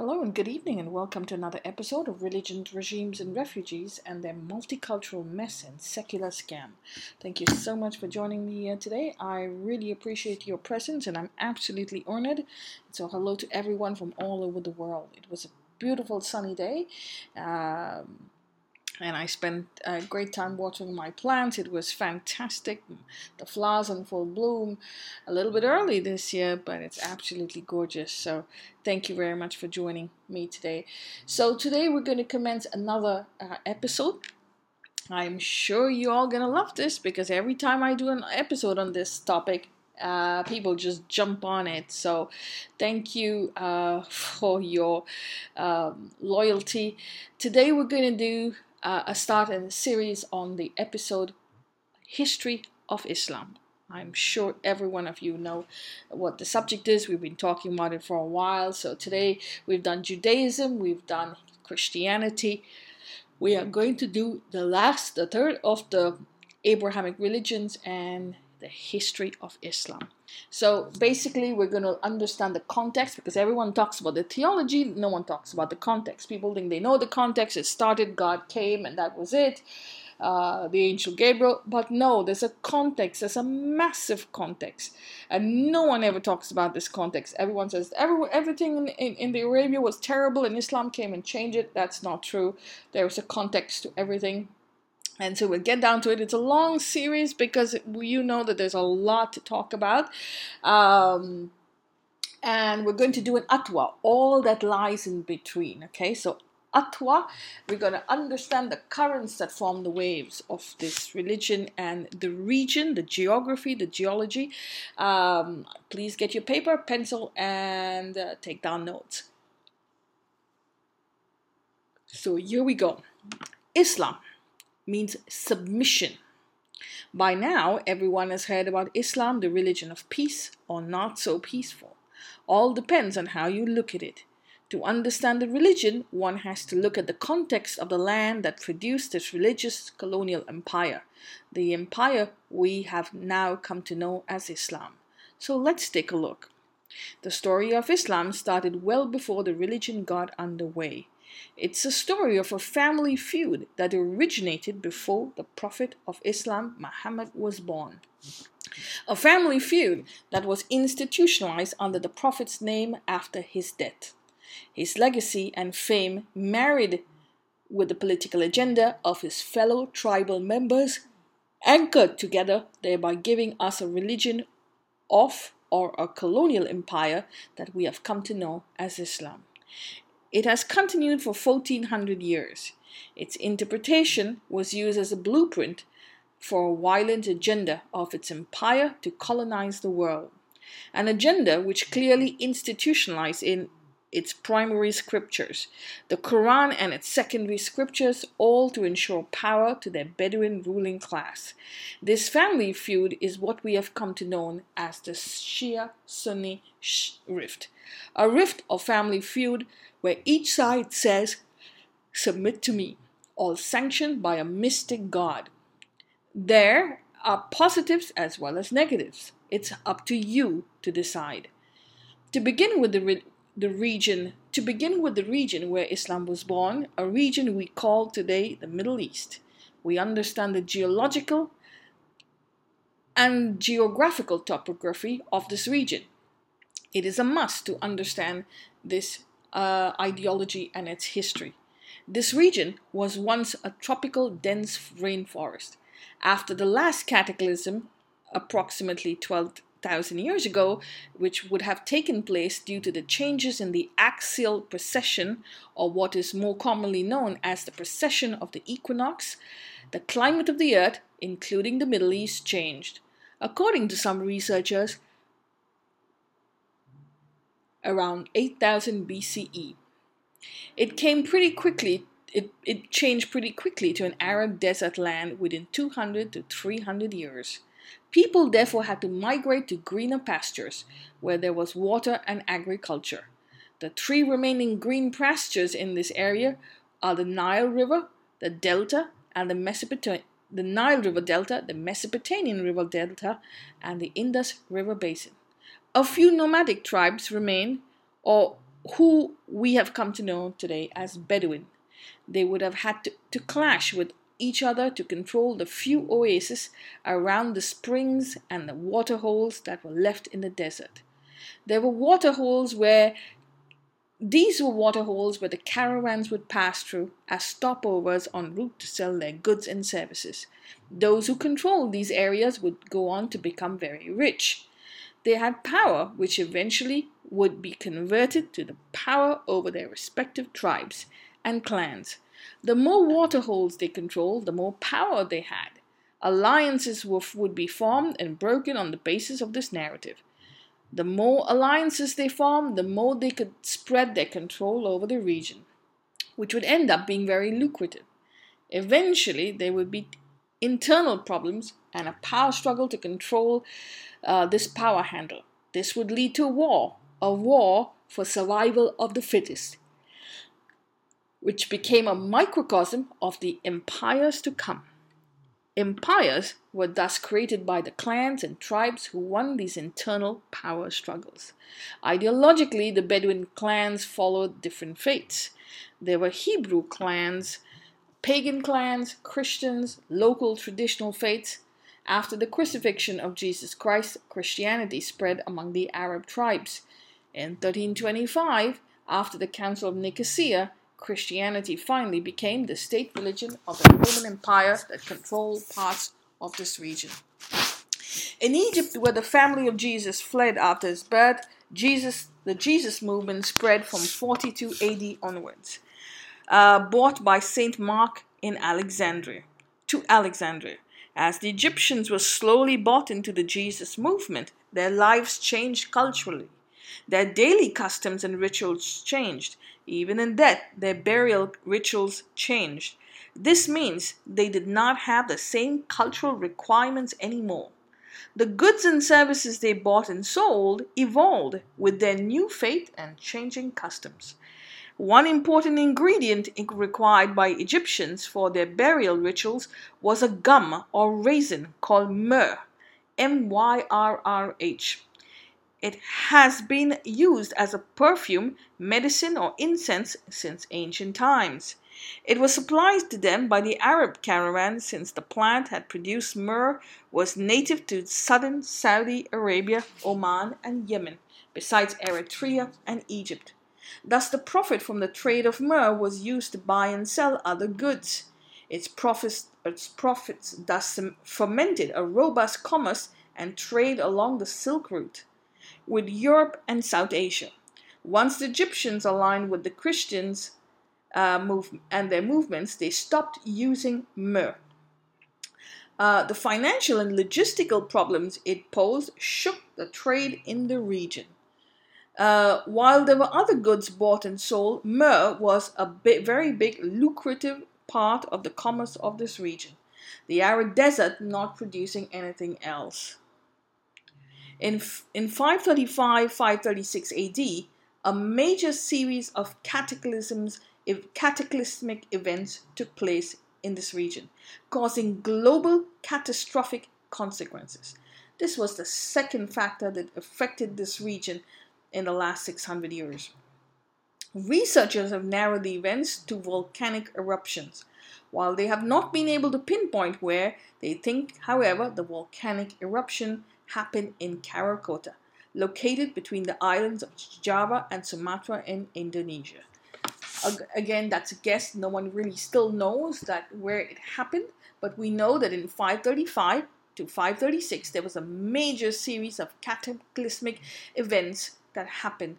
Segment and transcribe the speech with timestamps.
[0.00, 4.24] Hello and good evening, and welcome to another episode of Religions, Regimes, and Refugees and
[4.24, 6.70] their multicultural mess and secular scam.
[7.20, 9.14] Thank you so much for joining me here today.
[9.20, 12.44] I really appreciate your presence, and I'm absolutely honored.
[12.90, 15.08] So, hello to everyone from all over the world.
[15.18, 16.86] It was a beautiful sunny day.
[17.36, 18.30] Um,
[19.00, 21.58] and I spent a great time watering my plants.
[21.58, 22.82] It was fantastic.
[23.38, 24.78] The flowers in full bloom
[25.26, 28.12] a little bit early this year, but it's absolutely gorgeous.
[28.12, 28.44] So,
[28.84, 30.84] thank you very much for joining me today.
[31.24, 34.16] So, today we're going to commence another uh, episode.
[35.10, 38.78] I'm sure you're all going to love this because every time I do an episode
[38.78, 39.68] on this topic,
[40.00, 41.90] uh, people just jump on it.
[41.90, 42.28] So,
[42.78, 45.04] thank you uh, for your
[45.56, 46.98] um, loyalty.
[47.38, 51.32] Today, we're going to do uh, a start in a series on the episode
[52.06, 53.56] History of Islam.
[53.90, 55.66] I'm sure every one of you know
[56.08, 57.08] what the subject is.
[57.08, 58.72] We've been talking about it for a while.
[58.72, 62.62] So today we've done Judaism, we've done Christianity.
[63.38, 66.18] We are going to do the last, the third of the
[66.64, 70.08] Abrahamic religions and the history of Islam.
[70.50, 75.08] So basically, we're going to understand the context because everyone talks about the theology, no
[75.08, 76.28] one talks about the context.
[76.28, 79.62] People think they know the context, it started, God came, and that was it.
[80.20, 84.94] Uh, the angel Gabriel, but no, there's a context, there's a massive context,
[85.30, 87.34] and no one ever talks about this context.
[87.38, 91.24] Everyone says every, everything in, in, in the Arabia was terrible and Islam came and
[91.24, 91.72] changed it.
[91.72, 92.54] That's not true.
[92.92, 94.48] There's a context to everything
[95.20, 96.20] and so we'll get down to it.
[96.20, 100.08] It's a long series because you know that there's a lot to talk about.
[100.64, 101.50] Um,
[102.42, 105.84] and we're going to do an atwa, all that lies in between.
[105.84, 106.38] Okay, so
[106.74, 107.26] atwa,
[107.68, 112.30] we're going to understand the currents that form the waves of this religion and the
[112.30, 114.50] region, the geography, the geology.
[114.96, 119.24] Um, please get your paper, pencil, and uh, take down notes.
[122.06, 123.02] So here we go
[123.74, 124.16] Islam
[124.86, 126.14] means submission.
[127.12, 131.96] By now, everyone has heard about Islam, the religion of peace or not so peaceful.
[132.46, 134.24] All depends on how you look at it.
[134.70, 138.60] To understand the religion, one has to look at the context of the land that
[138.60, 141.02] produced this religious colonial empire,
[141.52, 144.92] the empire we have now come to know as Islam.
[145.40, 146.50] So let's take a look.
[147.22, 151.08] The story of Islam started well before the religion got underway.
[151.56, 157.30] It's a story of a family feud that originated before the Prophet of Islam, Muhammad,
[157.34, 158.00] was born.
[159.08, 164.14] A family feud that was institutionalized under the Prophet's name after his death.
[164.72, 167.02] His legacy and fame married
[167.68, 171.00] with the political agenda of his fellow tribal members,
[171.64, 174.44] anchored together, thereby giving us a religion
[175.08, 177.24] of or a colonial empire
[177.56, 179.44] that we have come to know as Islam.
[180.32, 182.72] It has continued for 1400 years.
[183.16, 185.84] Its interpretation was used as a blueprint
[186.38, 190.30] for a violent agenda of its empire to colonize the world,
[190.94, 193.68] an agenda which clearly institutionalized in
[194.12, 195.68] its primary scriptures,
[196.08, 201.54] the Quran and its secondary scriptures, all to ensure power to their Bedouin ruling class.
[202.02, 206.62] This family feud is what we have come to know as the Shia Sunni
[207.28, 207.68] rift,
[208.16, 209.66] a rift or family feud
[210.00, 211.36] where each side says,
[212.12, 212.96] Submit to me,
[213.36, 215.48] all sanctioned by a mystic God.
[216.34, 219.32] There are positives as well as negatives.
[219.50, 221.48] It's up to you to decide.
[222.32, 223.22] To begin with the,
[223.60, 228.10] the region, to begin with the region where Islam was born, a region we call
[228.10, 229.40] today the Middle East.
[229.82, 231.50] We understand the geological
[233.16, 236.02] and geographical topography of this region.
[236.92, 238.44] It is a must to understand
[238.84, 239.20] this
[239.52, 241.54] uh, ideology and its history.
[242.08, 245.76] This region was once a tropical dense rainforest.
[246.22, 247.88] After the last cataclysm,
[248.32, 249.16] approximately
[249.82, 250.80] 12,000 years ago,
[251.16, 255.42] which would have taken place due to the changes in the axial precession,
[255.74, 259.36] or what is more commonly known as the precession of the equinox,
[259.92, 263.00] the climate of the Earth, including the Middle East, changed.
[263.40, 264.98] According to some researchers,
[267.82, 269.74] around 8000 BCE.
[270.76, 275.66] It came pretty quickly, it, it changed pretty quickly to an arid desert land within
[275.72, 277.60] 200 to 300 years.
[278.10, 280.84] People therefore had to migrate to greener pastures
[281.20, 283.24] where there was water and agriculture.
[283.80, 286.56] The three remaining green pastures in this area
[287.02, 288.08] are the Nile River,
[288.40, 293.38] the Delta, and the Mesopotamian the Nile River Delta, the Mesopotamian River Delta,
[293.80, 295.32] and the Indus River Basin.
[295.94, 297.80] A few nomadic tribes remain,
[298.22, 298.56] or
[298.96, 301.66] who we have come to know today as Bedouin.
[302.26, 306.70] They would have had to, to clash with each other to control the few oases
[307.04, 311.02] around the springs and the water holes that were left in the desert.
[311.66, 313.14] There were water holes where
[314.22, 318.86] these were water holes where the caravans would pass through as stopovers en route to
[318.86, 320.46] sell their goods and services.
[320.90, 324.66] Those who controlled these areas would go on to become very rich.
[325.24, 331.06] They had power, which eventually would be converted to the power over their respective tribes
[331.44, 332.18] and clans.
[332.62, 335.80] The more water holes they controlled, the more power they had.
[336.22, 340.22] Alliances would be formed and broken on the basis of this narrative.
[340.92, 345.64] The more alliances they formed, the more they could spread their control over the region,
[346.36, 348.02] which would end up being very lucrative.
[348.70, 350.08] Eventually, there would be
[350.60, 353.64] internal problems and a power struggle to control
[354.24, 355.42] uh, this power handle.
[355.72, 359.76] This would lead to a war, a war for survival of the fittest,
[361.40, 364.82] which became a microcosm of the empires to come.
[365.76, 371.52] Empires were thus created by the clans and tribes who won these internal power struggles.
[372.04, 375.50] Ideologically, the Bedouin clans followed different faiths.
[376.00, 377.58] There were Hebrew clans,
[378.20, 381.58] pagan clans, Christians, local traditional faiths.
[382.04, 386.82] After the crucifixion of Jesus Christ, Christianity spread among the Arab tribes.
[387.32, 393.92] In 1325, after the Council of Nicaea, Christianity finally became the state religion of the
[393.94, 397.10] Roman Empire that controlled parts of this region.
[398.40, 403.46] In Egypt, where the family of Jesus fled after his birth, Jesus, the Jesus movement
[403.46, 405.78] spread from 42 AD onwards,
[406.48, 409.42] uh, bought by Saint Mark in Alexandria
[409.90, 410.76] to Alexandria.
[411.16, 416.48] As the Egyptians were slowly bought into the Jesus movement, their lives changed culturally.
[417.08, 419.56] Their daily customs and rituals changed.
[419.92, 422.94] Even in death, their burial rituals changed.
[423.34, 427.70] This means they did not have the same cultural requirements anymore.
[428.36, 433.72] The goods and services they bought and sold evolved with their new faith and changing
[433.72, 434.36] customs.
[434.96, 439.66] One important ingredient required by Egyptians for their burial rituals
[440.00, 442.60] was a gum or raisin called myrrh,
[443.18, 445.02] M Y R R H.
[445.82, 445.98] It
[446.28, 451.76] has been used as a perfume, medicine, or incense since ancient times.
[452.22, 456.82] It was supplied to them by the Arab caravan since the plant had produced myrrh
[457.10, 461.16] was native to southern Saudi Arabia, Oman, and Yemen,
[461.54, 463.54] besides Eritrea and Egypt.
[464.04, 467.66] Thus, the profit from the trade of myrrh was used to buy and sell other
[467.66, 468.24] goods.
[468.68, 475.24] Its profits, its profits thus fomented a robust commerce and trade along the Silk Route
[475.90, 477.50] with Europe and South Asia.
[478.04, 480.52] Once the Egyptians aligned with the Christians
[481.16, 484.54] uh, move, and their movements, they stopped using myrrh.
[485.98, 491.26] Uh, the financial and logistical problems it posed shook the trade in the region.
[492.16, 496.78] Uh, while there were other goods bought and sold, myrrh was a bit, very big,
[496.82, 499.72] lucrative part of the commerce of this region,
[500.28, 503.16] the arid desert not producing anything else.
[504.60, 504.82] In,
[505.14, 507.38] in 535 536 AD,
[508.04, 510.60] a major series of cataclysms,
[511.14, 514.28] cataclysmic events took place in this region,
[514.68, 517.96] causing global catastrophic consequences.
[518.38, 521.40] This was the second factor that affected this region
[521.92, 523.30] in the last 600 years.
[524.34, 527.84] Researchers have narrowed the events to volcanic eruptions.
[528.30, 533.44] While they have not been able to pinpoint where, they think, however, the volcanic eruption
[533.74, 535.14] happened in Krakatoa,
[535.54, 539.62] located between the islands of Java and Sumatra in Indonesia.
[540.74, 541.74] Again, that's a guess.
[541.74, 544.46] No one really still knows that where it happened,
[544.80, 546.64] but we know that in 535
[546.96, 550.60] to 536 there was a major series of cataclysmic
[550.94, 552.38] events that happened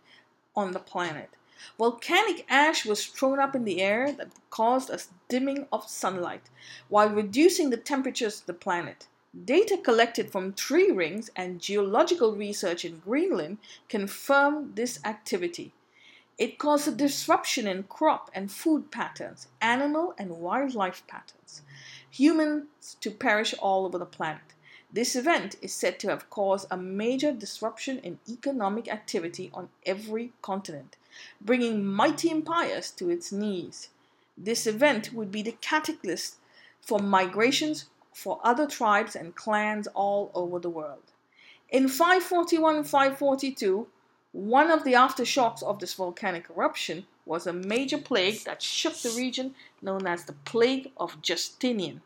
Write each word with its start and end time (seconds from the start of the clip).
on 0.55 0.71
the 0.71 0.79
planet. 0.79 1.29
Volcanic 1.77 2.45
ash 2.49 2.85
was 2.85 3.05
thrown 3.05 3.39
up 3.39 3.55
in 3.55 3.65
the 3.65 3.81
air 3.81 4.11
that 4.11 4.31
caused 4.49 4.89
a 4.89 4.99
dimming 5.29 5.67
of 5.71 5.87
sunlight 5.87 6.49
while 6.89 7.09
reducing 7.09 7.69
the 7.69 7.77
temperatures 7.77 8.41
of 8.41 8.47
the 8.47 8.53
planet. 8.53 9.07
Data 9.45 9.77
collected 9.77 10.29
from 10.29 10.51
tree 10.51 10.91
rings 10.91 11.31
and 11.37 11.61
geological 11.61 12.35
research 12.35 12.83
in 12.83 12.99
Greenland 12.99 13.59
confirm 13.87 14.73
this 14.75 14.99
activity. 15.05 15.71
It 16.37 16.59
caused 16.59 16.87
a 16.89 16.91
disruption 16.91 17.65
in 17.65 17.83
crop 17.83 18.29
and 18.33 18.51
food 18.51 18.91
patterns, 18.91 19.47
animal 19.61 20.13
and 20.17 20.41
wildlife 20.41 21.07
patterns, 21.07 21.61
humans 22.09 22.97
to 22.99 23.09
perish 23.09 23.53
all 23.59 23.85
over 23.85 23.97
the 23.97 24.05
planet. 24.05 24.53
This 24.91 25.15
event 25.15 25.55
is 25.61 25.73
said 25.73 25.97
to 25.99 26.09
have 26.09 26.29
caused 26.29 26.67
a 26.69 26.75
major 26.75 27.31
disruption 27.31 27.99
in 27.99 28.19
economic 28.27 28.91
activity 28.91 29.49
on 29.53 29.69
every 29.85 30.33
continent, 30.41 30.97
bringing 31.39 31.85
mighty 31.85 32.29
empires 32.29 32.91
to 32.91 33.09
its 33.09 33.31
knees. 33.31 33.87
This 34.37 34.67
event 34.67 35.13
would 35.13 35.31
be 35.31 35.41
the 35.41 35.55
catalyst 35.61 36.35
for 36.81 36.99
migrations 36.99 37.85
for 38.13 38.39
other 38.43 38.67
tribes 38.67 39.15
and 39.15 39.35
clans 39.35 39.87
all 39.87 40.31
over 40.33 40.59
the 40.59 40.69
world. 40.69 41.11
In 41.69 41.87
541 41.87 42.83
542, 42.83 43.87
One 44.33 44.69
of 44.71 44.83
the 44.83 44.93
aftershocks 44.93 45.63
of 45.63 45.79
this 45.79 45.93
volcanic 45.93 46.49
eruption 46.49 47.05
was 47.25 47.47
a 47.47 47.53
major 47.53 47.97
plague 47.97 48.43
that 48.45 48.61
shook 48.61 48.95
the 48.97 49.11
region 49.11 49.55
known 49.81 50.07
as 50.07 50.25
the 50.25 50.33
Plague 50.33 50.91
of 50.97 51.21
Justinian. 51.21 52.01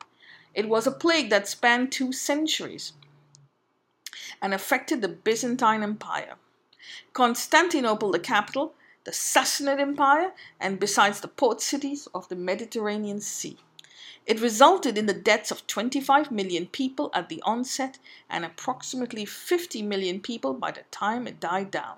It 0.53 0.69
was 0.69 0.87
a 0.87 0.91
plague 0.91 1.29
that 1.29 1.47
spanned 1.47 1.91
two 1.91 2.11
centuries 2.11 2.93
and 4.41 4.53
affected 4.53 5.01
the 5.01 5.07
Byzantine 5.07 5.83
Empire. 5.83 6.35
Constantinople, 7.13 8.11
the 8.11 8.19
capital, 8.19 8.73
the 9.03 9.11
Sassanid 9.11 9.79
Empire, 9.79 10.33
and 10.59 10.79
besides 10.79 11.21
the 11.21 11.27
port 11.27 11.61
cities 11.61 12.07
of 12.13 12.27
the 12.29 12.35
Mediterranean 12.35 13.21
Sea. 13.21 13.57
It 14.25 14.41
resulted 14.41 14.97
in 14.97 15.05
the 15.05 15.13
deaths 15.13 15.51
of 15.51 15.67
25 15.67 16.31
million 16.31 16.65
people 16.65 17.11
at 17.13 17.29
the 17.29 17.41
onset 17.43 17.99
and 18.29 18.43
approximately 18.43 19.25
50 19.25 19.83
million 19.83 20.19
people 20.19 20.53
by 20.53 20.71
the 20.71 20.83
time 20.89 21.27
it 21.27 21.39
died 21.39 21.69
down. 21.69 21.97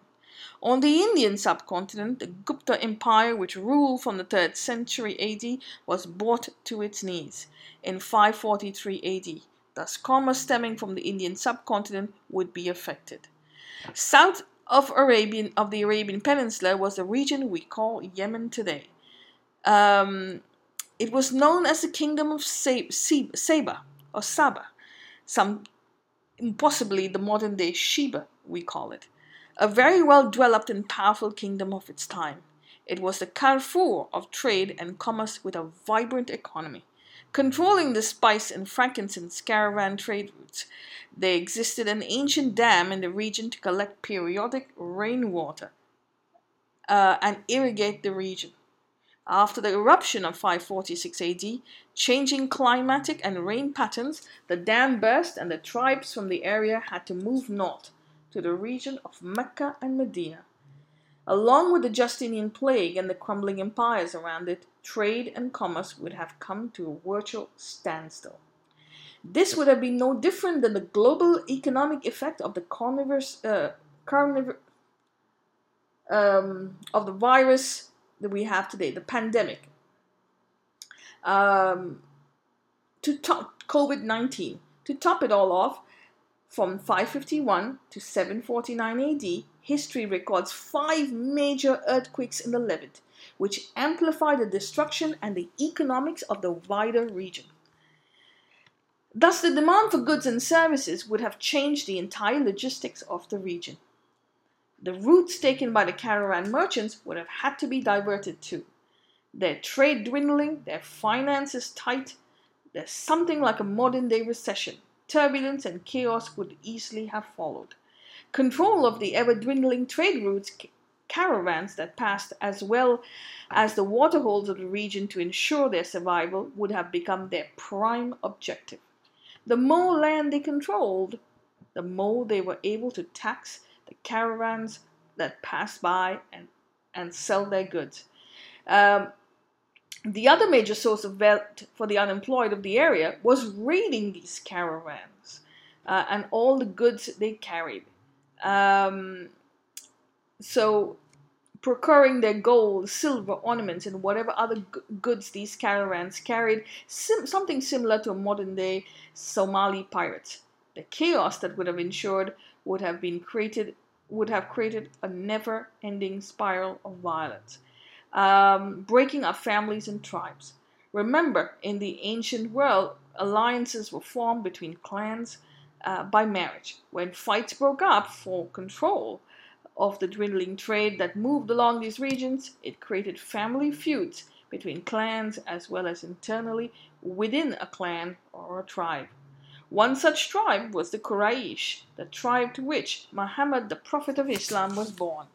On 0.62 0.82
the 0.82 1.02
Indian 1.02 1.38
subcontinent, 1.38 2.20
the 2.20 2.28
Gupta 2.28 2.82
Empire, 2.82 3.36
which 3.36 3.56
ruled 3.56 4.02
from 4.02 4.18
the 4.18 4.26
3rd 4.26 4.56
century 4.56 5.20
AD, 5.20 5.60
was 5.86 6.06
brought 6.06 6.50
to 6.66 6.82
its 6.82 7.04
knees 7.04 7.48
in 7.82 8.00
543 8.00 9.02
AD. 9.04 9.42
Thus, 9.76 9.98
commerce 9.98 10.40
stemming 10.40 10.78
from 10.78 10.96
the 10.96 11.04
Indian 11.04 11.36
subcontinent 11.36 12.14
would 12.30 12.54
be 12.54 12.68
affected. 12.68 13.28
South 13.94 14.42
of 14.66 14.92
Arabian 14.96 15.54
of 15.56 15.72
the 15.72 15.82
Arabian 15.82 16.20
Peninsula 16.20 16.76
was 16.76 16.96
the 16.96 17.04
region 17.04 17.50
we 17.50 17.62
call 17.62 18.04
Yemen 18.04 18.50
today. 18.50 18.88
Um, 19.64 20.42
it 21.00 21.12
was 21.12 21.32
known 21.32 21.66
as 21.66 21.82
the 21.82 21.88
Kingdom 21.88 22.32
of 22.32 22.44
Saba 22.44 23.82
or 24.14 24.22
Saba, 24.22 24.68
some 25.26 25.64
possibly 26.58 27.08
the 27.08 27.20
modern 27.20 27.56
day 27.56 27.74
Sheba 27.74 28.28
we 28.46 28.62
call 28.62 28.92
it, 28.92 29.08
a 29.58 29.68
very 29.68 30.02
well 30.02 30.30
developed 30.30 30.70
and 30.70 30.88
powerful 30.88 31.32
kingdom 31.32 31.74
of 31.74 31.90
its 31.90 32.08
time. 32.08 32.42
It 32.86 33.00
was 33.00 33.20
the 33.20 33.28
carrefour 33.28 34.08
of 34.14 34.32
trade 34.32 34.76
and 34.80 34.98
commerce 34.98 35.44
with 35.44 35.56
a 35.56 35.70
vibrant 35.86 36.30
economy. 36.30 36.86
Controlling 37.34 37.94
the 37.94 38.02
spice 38.02 38.50
and 38.50 38.70
frankincense 38.70 39.42
caravan 39.42 39.98
trade 39.98 40.32
routes, 40.40 40.66
there 41.16 41.36
existed 41.36 41.88
an 41.88 42.02
ancient 42.04 42.56
dam 42.56 42.92
in 42.92 43.02
the 43.02 43.10
region 43.10 43.50
to 43.50 43.60
collect 43.60 44.02
periodic 44.02 44.70
rainwater 44.78 45.72
uh, 46.88 47.18
and 47.22 47.38
irrigate 47.48 48.02
the 48.02 48.14
region. 48.14 48.52
After 49.30 49.60
the 49.60 49.74
eruption 49.74 50.24
of 50.24 50.38
546 50.38 51.22
AD, 51.22 51.44
changing 51.94 52.48
climatic 52.48 53.20
and 53.26 53.46
rain 53.46 53.74
patterns, 53.74 54.26
the 54.48 54.56
dam 54.56 55.02
burst 55.02 55.38
and 55.38 55.52
the 55.52 55.58
tribes 55.58 56.14
from 56.14 56.30
the 56.30 56.46
area 56.46 56.82
had 56.90 57.06
to 57.08 57.14
move 57.14 57.50
north 57.50 57.92
to 58.32 58.42
the 58.42 58.54
region 58.54 59.00
of 59.04 59.22
Mecca 59.22 59.76
and 59.82 59.98
Medina. 59.98 60.46
Along 61.26 61.74
with 61.74 61.82
the 61.82 61.90
Justinian 61.90 62.50
plague 62.52 62.96
and 62.96 63.10
the 63.10 63.16
crumbling 63.16 63.60
empires 63.60 64.16
around 64.16 64.48
it, 64.48 64.66
trade 64.82 65.34
and 65.36 65.52
commerce 65.52 66.00
would 66.00 66.14
have 66.14 66.40
come 66.40 66.70
to 66.72 66.90
a 66.90 67.10
virtual 67.10 67.50
standstill. 67.58 68.40
This 69.22 69.58
would 69.58 69.68
have 69.68 69.82
been 69.82 69.98
no 69.98 70.14
different 70.14 70.62
than 70.62 70.74
the 70.74 70.80
global 70.80 71.44
economic 71.50 72.06
effect 72.06 72.40
of 72.40 72.54
the 72.54 72.62
carnivorous, 72.62 73.44
uh, 73.44 73.74
um, 76.10 76.78
of 76.94 77.06
the 77.06 77.12
virus 77.12 77.90
that 78.22 78.30
we 78.30 78.44
have 78.44 78.70
today, 78.70 78.92
the 78.92 79.02
pandemic. 79.02 79.64
Um, 81.24 82.02
to 83.02 83.18
top 83.18 83.64
COVID 83.68 84.04
19, 84.04 84.60
to 84.86 84.94
top 84.94 85.24
it 85.24 85.32
all 85.32 85.52
off, 85.52 85.82
from 86.48 86.80
551 86.80 87.80
to 87.90 88.00
749 88.00 89.00
AD, 89.02 89.44
history 89.62 90.06
records 90.06 90.52
five 90.52 91.12
major 91.12 91.82
earthquakes 91.88 92.40
in 92.40 92.52
the 92.52 92.60
Levant, 92.60 93.02
which 93.38 93.68
amplified 93.76 94.40
the 94.40 94.46
destruction 94.46 95.18
and 95.22 95.36
the 95.36 95.50
economics 95.60 96.22
of 96.24 96.42
the 96.42 96.52
wider 96.52 97.06
region. 97.06 97.46
Thus, 99.14 99.42
the 99.42 99.54
demand 99.54 99.92
for 99.92 99.98
goods 99.98 100.26
and 100.26 100.42
services 100.42 101.08
would 101.08 101.22
have 101.22 101.40
changed 101.40 101.88
the 101.88 101.98
entire 101.98 102.40
logistics 102.40 103.02
of 103.04 103.28
the 103.30 103.40
region. 103.40 103.78
The 104.82 104.94
routes 104.94 105.40
taken 105.40 105.74
by 105.74 105.86
the 105.86 105.94
caravan 105.94 106.52
merchants 106.52 107.02
would 107.04 107.18
have 107.18 107.28
had 107.28 107.58
to 107.60 107.68
be 107.68 107.82
diverted 107.82 108.42
too. 108.42 108.66
Their 109.34 109.60
trade 109.60 110.04
dwindling, 110.04 110.64
their 110.66 110.80
finances 110.80 111.72
tight, 111.72 112.16
there's 112.74 112.92
something 112.92 113.42
like 113.42 113.60
a 113.60 113.64
modern 113.64 114.08
day 114.08 114.22
recession. 114.22 114.78
Turbulence 115.08 115.66
and 115.66 115.84
chaos 115.84 116.38
would 116.38 116.58
easily 116.62 117.08
have 117.08 117.26
followed. 117.36 117.74
Control 118.32 118.86
of 118.86 119.00
the 119.00 119.16
ever 119.16 119.34
dwindling 119.34 119.88
trade 119.88 120.24
routes, 120.24 120.52
caravans 121.08 121.76
that 121.76 121.96
passed, 121.96 122.34
as 122.40 122.62
well 122.62 123.02
as 123.50 123.74
the 123.74 123.84
waterholes 123.84 124.48
of 124.48 124.58
the 124.60 124.68
region 124.68 125.08
to 125.08 125.20
ensure 125.20 125.70
their 125.70 125.84
survival, 125.84 126.52
would 126.56 126.72
have 126.72 126.92
become 126.92 127.30
their 127.30 127.48
prime 127.56 128.14
objective. 128.24 128.80
The 129.48 129.58
more 129.58 129.98
land 129.98 130.32
they 130.32 130.40
controlled, 130.40 131.18
the 131.74 131.82
more 131.82 132.26
they 132.26 132.42
were 132.42 132.60
able 132.64 132.92
to 132.92 133.04
tax 133.04 133.62
the 133.88 133.96
caravans 134.04 134.80
that 135.18 135.42
passed 135.42 135.82
by 135.82 136.20
and, 136.32 136.48
and 136.94 137.14
sell 137.14 137.46
their 137.46 137.64
goods. 137.64 138.06
Um, 138.68 139.10
the 140.06 140.28
other 140.28 140.50
major 140.50 140.76
source 140.76 141.04
of 141.04 141.20
wealth 141.20 141.64
for 141.76 141.88
the 141.88 141.98
unemployed 141.98 142.54
of 142.54 142.64
the 142.64 142.80
area 142.80 143.18
was 143.24 143.48
raiding 143.48 144.14
these 144.14 144.40
caravans 144.44 145.42
uh, 145.86 146.06
and 146.10 146.26
all 146.32 146.58
the 146.58 146.66
goods 146.66 147.08
they 147.18 147.34
carried. 147.34 147.84
Um, 148.44 149.30
so, 150.40 150.98
procuring 151.62 152.22
their 152.22 152.36
gold, 152.36 152.90
silver, 152.90 153.34
ornaments, 153.34 153.88
and 153.88 154.04
whatever 154.04 154.32
other 154.38 154.58
g- 154.58 154.82
goods 155.02 155.32
these 155.32 155.56
caravans 155.56 156.20
carried, 156.20 156.64
sim- 156.86 157.26
something 157.26 157.60
similar 157.62 158.00
to 158.04 158.12
a 158.12 158.16
modern 158.16 158.56
day 158.56 158.86
Somali 159.14 159.84
pirate. 159.84 160.40
The 160.76 160.84
chaos 160.84 161.40
that 161.40 161.58
would 161.58 161.66
have 161.66 161.80
ensured 161.80 162.36
would 162.68 162.82
have 162.82 163.00
been 163.02 163.20
created 163.20 163.76
would 164.10 164.30
have 164.30 164.48
created 164.48 164.90
a 165.04 165.08
never-ending 165.10 166.22
spiral 166.22 166.80
of 166.86 166.96
violence, 166.98 167.60
um, 168.14 168.82
breaking 168.88 169.26
up 169.26 169.36
families 169.36 169.90
and 169.90 170.02
tribes. 170.02 170.54
Remember, 170.94 171.56
in 171.62 171.80
the 171.80 172.00
ancient 172.02 172.52
world, 172.52 172.92
alliances 173.16 173.92
were 173.92 174.00
formed 174.00 174.44
between 174.44 174.78
clans 174.78 175.40
uh, 175.84 176.04
by 176.04 176.26
marriage. 176.26 176.78
When 176.92 177.12
fights 177.12 177.52
broke 177.54 177.82
up 177.82 178.08
for 178.08 178.46
control 178.48 179.20
of 179.76 180.00
the 180.00 180.08
dwindling 180.08 180.56
trade 180.56 180.98
that 181.00 181.16
moved 181.16 181.50
along 181.50 181.82
these 181.82 182.00
regions, 182.00 182.52
it 182.64 182.80
created 182.80 183.20
family 183.20 183.72
feuds 183.72 184.24
between 184.50 184.82
clans 184.82 185.38
as 185.40 185.70
well 185.70 185.86
as 185.86 186.04
internally 186.04 186.72
within 187.02 187.58
a 187.60 187.68
clan 187.68 188.16
or 188.32 188.62
a 188.62 188.64
tribe. 188.64 189.08
One 189.70 189.96
such 189.96 190.30
tribe 190.30 190.74
was 190.74 190.92
the 190.92 191.00
Quraysh, 191.00 191.82
the 191.98 192.06
tribe 192.06 192.54
to 192.54 192.62
which 192.62 193.08
Muhammad, 193.12 193.70
the 193.70 193.76
Prophet 193.76 194.18
of 194.18 194.30
Islam, 194.30 194.76
was 194.76 194.92
born. 194.92 195.28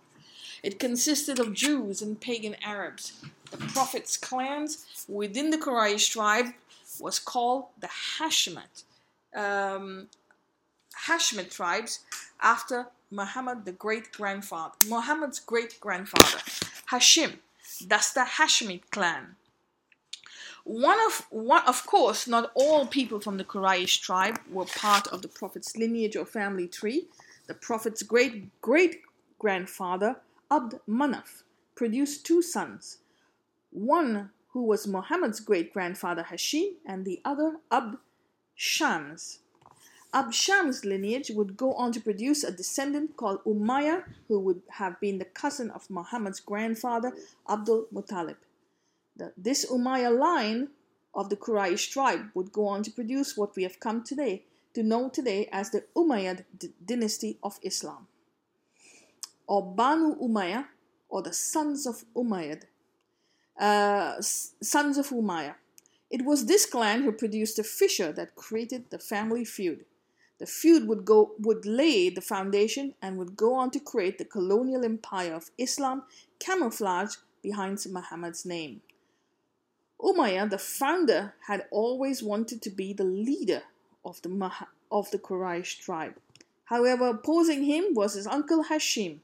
It 0.62 0.78
consisted 0.78 1.38
of 1.38 1.52
Jews 1.54 2.00
and 2.00 2.20
pagan 2.20 2.56
Arabs. 2.62 3.12
The 3.50 3.58
Prophet's 3.58 4.16
clans 4.16 5.04
within 5.08 5.50
the 5.50 5.58
Quraysh 5.58 6.10
tribe 6.10 6.54
was 7.00 7.18
called 7.18 7.66
the 7.78 7.88
Hashemite, 8.18 8.84
um, 9.34 10.08
Hashemite 11.06 11.50
tribes 11.50 12.00
after 12.40 12.86
Muhammad, 13.10 13.64
the 13.64 13.72
great 13.72 14.12
grandfather, 14.12 14.74
Muhammad's 14.88 15.40
great 15.40 15.78
grandfather, 15.80 16.38
Hashim. 16.90 17.38
That's 17.86 18.12
the 18.12 18.20
Hashemite 18.20 18.90
clan. 18.90 19.36
One 20.64 20.98
of 21.06 21.26
one 21.30 21.64
of 21.66 21.86
course, 21.86 22.28
not 22.28 22.52
all 22.54 22.86
people 22.86 23.20
from 23.20 23.36
the 23.36 23.44
Quraysh 23.44 24.00
tribe 24.00 24.38
were 24.48 24.64
part 24.64 25.08
of 25.08 25.22
the 25.22 25.28
Prophet's 25.28 25.76
lineage 25.76 26.14
or 26.14 26.24
family 26.24 26.68
tree. 26.68 27.08
The 27.48 27.54
Prophet's 27.54 28.02
great 28.02 28.60
great 28.60 29.02
grandfather, 29.40 30.20
Abd 30.50 30.78
Manaf, 30.88 31.42
produced 31.74 32.24
two 32.24 32.42
sons. 32.42 32.98
One 33.70 34.30
who 34.52 34.62
was 34.62 34.86
Muhammad's 34.86 35.40
great 35.40 35.72
grandfather 35.72 36.26
Hashim, 36.30 36.74
and 36.86 37.04
the 37.04 37.20
other 37.24 37.56
Abd 37.70 37.96
Shams. 38.54 39.40
Abd 40.14 40.34
Shams' 40.34 40.84
lineage 40.84 41.30
would 41.30 41.56
go 41.56 41.72
on 41.72 41.90
to 41.92 42.00
produce 42.00 42.44
a 42.44 42.52
descendant 42.52 43.16
called 43.16 43.42
Umayyah, 43.44 44.04
who 44.28 44.38
would 44.38 44.62
have 44.72 45.00
been 45.00 45.18
the 45.18 45.24
cousin 45.24 45.70
of 45.70 45.90
Muhammad's 45.90 46.38
grandfather, 46.38 47.12
Abdul 47.48 47.86
Muttalib. 47.92 48.36
The, 49.16 49.32
this 49.36 49.70
Umayyad 49.70 50.18
line 50.18 50.68
of 51.14 51.28
the 51.28 51.36
Quraysh 51.36 51.90
tribe 51.90 52.30
would 52.34 52.52
go 52.52 52.66
on 52.66 52.82
to 52.82 52.90
produce 52.90 53.36
what 53.36 53.54
we 53.56 53.62
have 53.64 53.78
come 53.80 54.02
today 54.02 54.44
to 54.74 54.82
know 54.82 55.08
today 55.08 55.48
as 55.52 55.70
the 55.70 55.84
Umayyad 55.94 56.44
dynasty 56.84 57.38
of 57.42 57.58
Islam, 57.62 58.06
or 59.46 59.62
Banu 59.74 60.16
Umayyah, 60.16 60.66
or 61.08 61.22
the 61.22 61.32
sons 61.32 61.86
of 61.86 62.04
Umayyad, 62.16 62.62
uh, 63.60 64.20
sons 64.20 64.96
of 64.96 65.08
Umayyah. 65.08 65.56
It 66.10 66.24
was 66.24 66.46
this 66.46 66.66
clan 66.66 67.02
who 67.02 67.12
produced 67.12 67.56
the 67.56 67.64
fissure 67.64 68.12
that 68.12 68.34
created 68.34 68.90
the 68.90 68.98
family 68.98 69.44
feud. 69.44 69.84
The 70.38 70.46
feud 70.46 70.88
would 70.88 71.04
go 71.04 71.32
would 71.38 71.64
lay 71.64 72.10
the 72.10 72.20
foundation 72.20 72.94
and 73.00 73.16
would 73.16 73.36
go 73.36 73.54
on 73.54 73.70
to 73.70 73.80
create 73.80 74.18
the 74.18 74.24
colonial 74.24 74.84
empire 74.84 75.34
of 75.34 75.50
Islam 75.56 76.02
camouflaged 76.38 77.18
behind 77.42 77.78
Muhammad's 77.88 78.44
name. 78.44 78.80
Umayyah, 80.02 80.50
the 80.50 80.58
founder, 80.58 81.34
had 81.46 81.66
always 81.70 82.22
wanted 82.22 82.60
to 82.62 82.70
be 82.70 82.92
the 82.92 83.04
leader 83.04 83.62
of 84.04 84.20
the, 84.22 84.50
of 84.90 85.10
the 85.12 85.18
Quraysh 85.18 85.78
tribe. 85.78 86.14
However, 86.64 87.08
opposing 87.08 87.64
him 87.64 87.94
was 87.94 88.14
his 88.14 88.26
uncle 88.26 88.64
Hashim, 88.64 89.18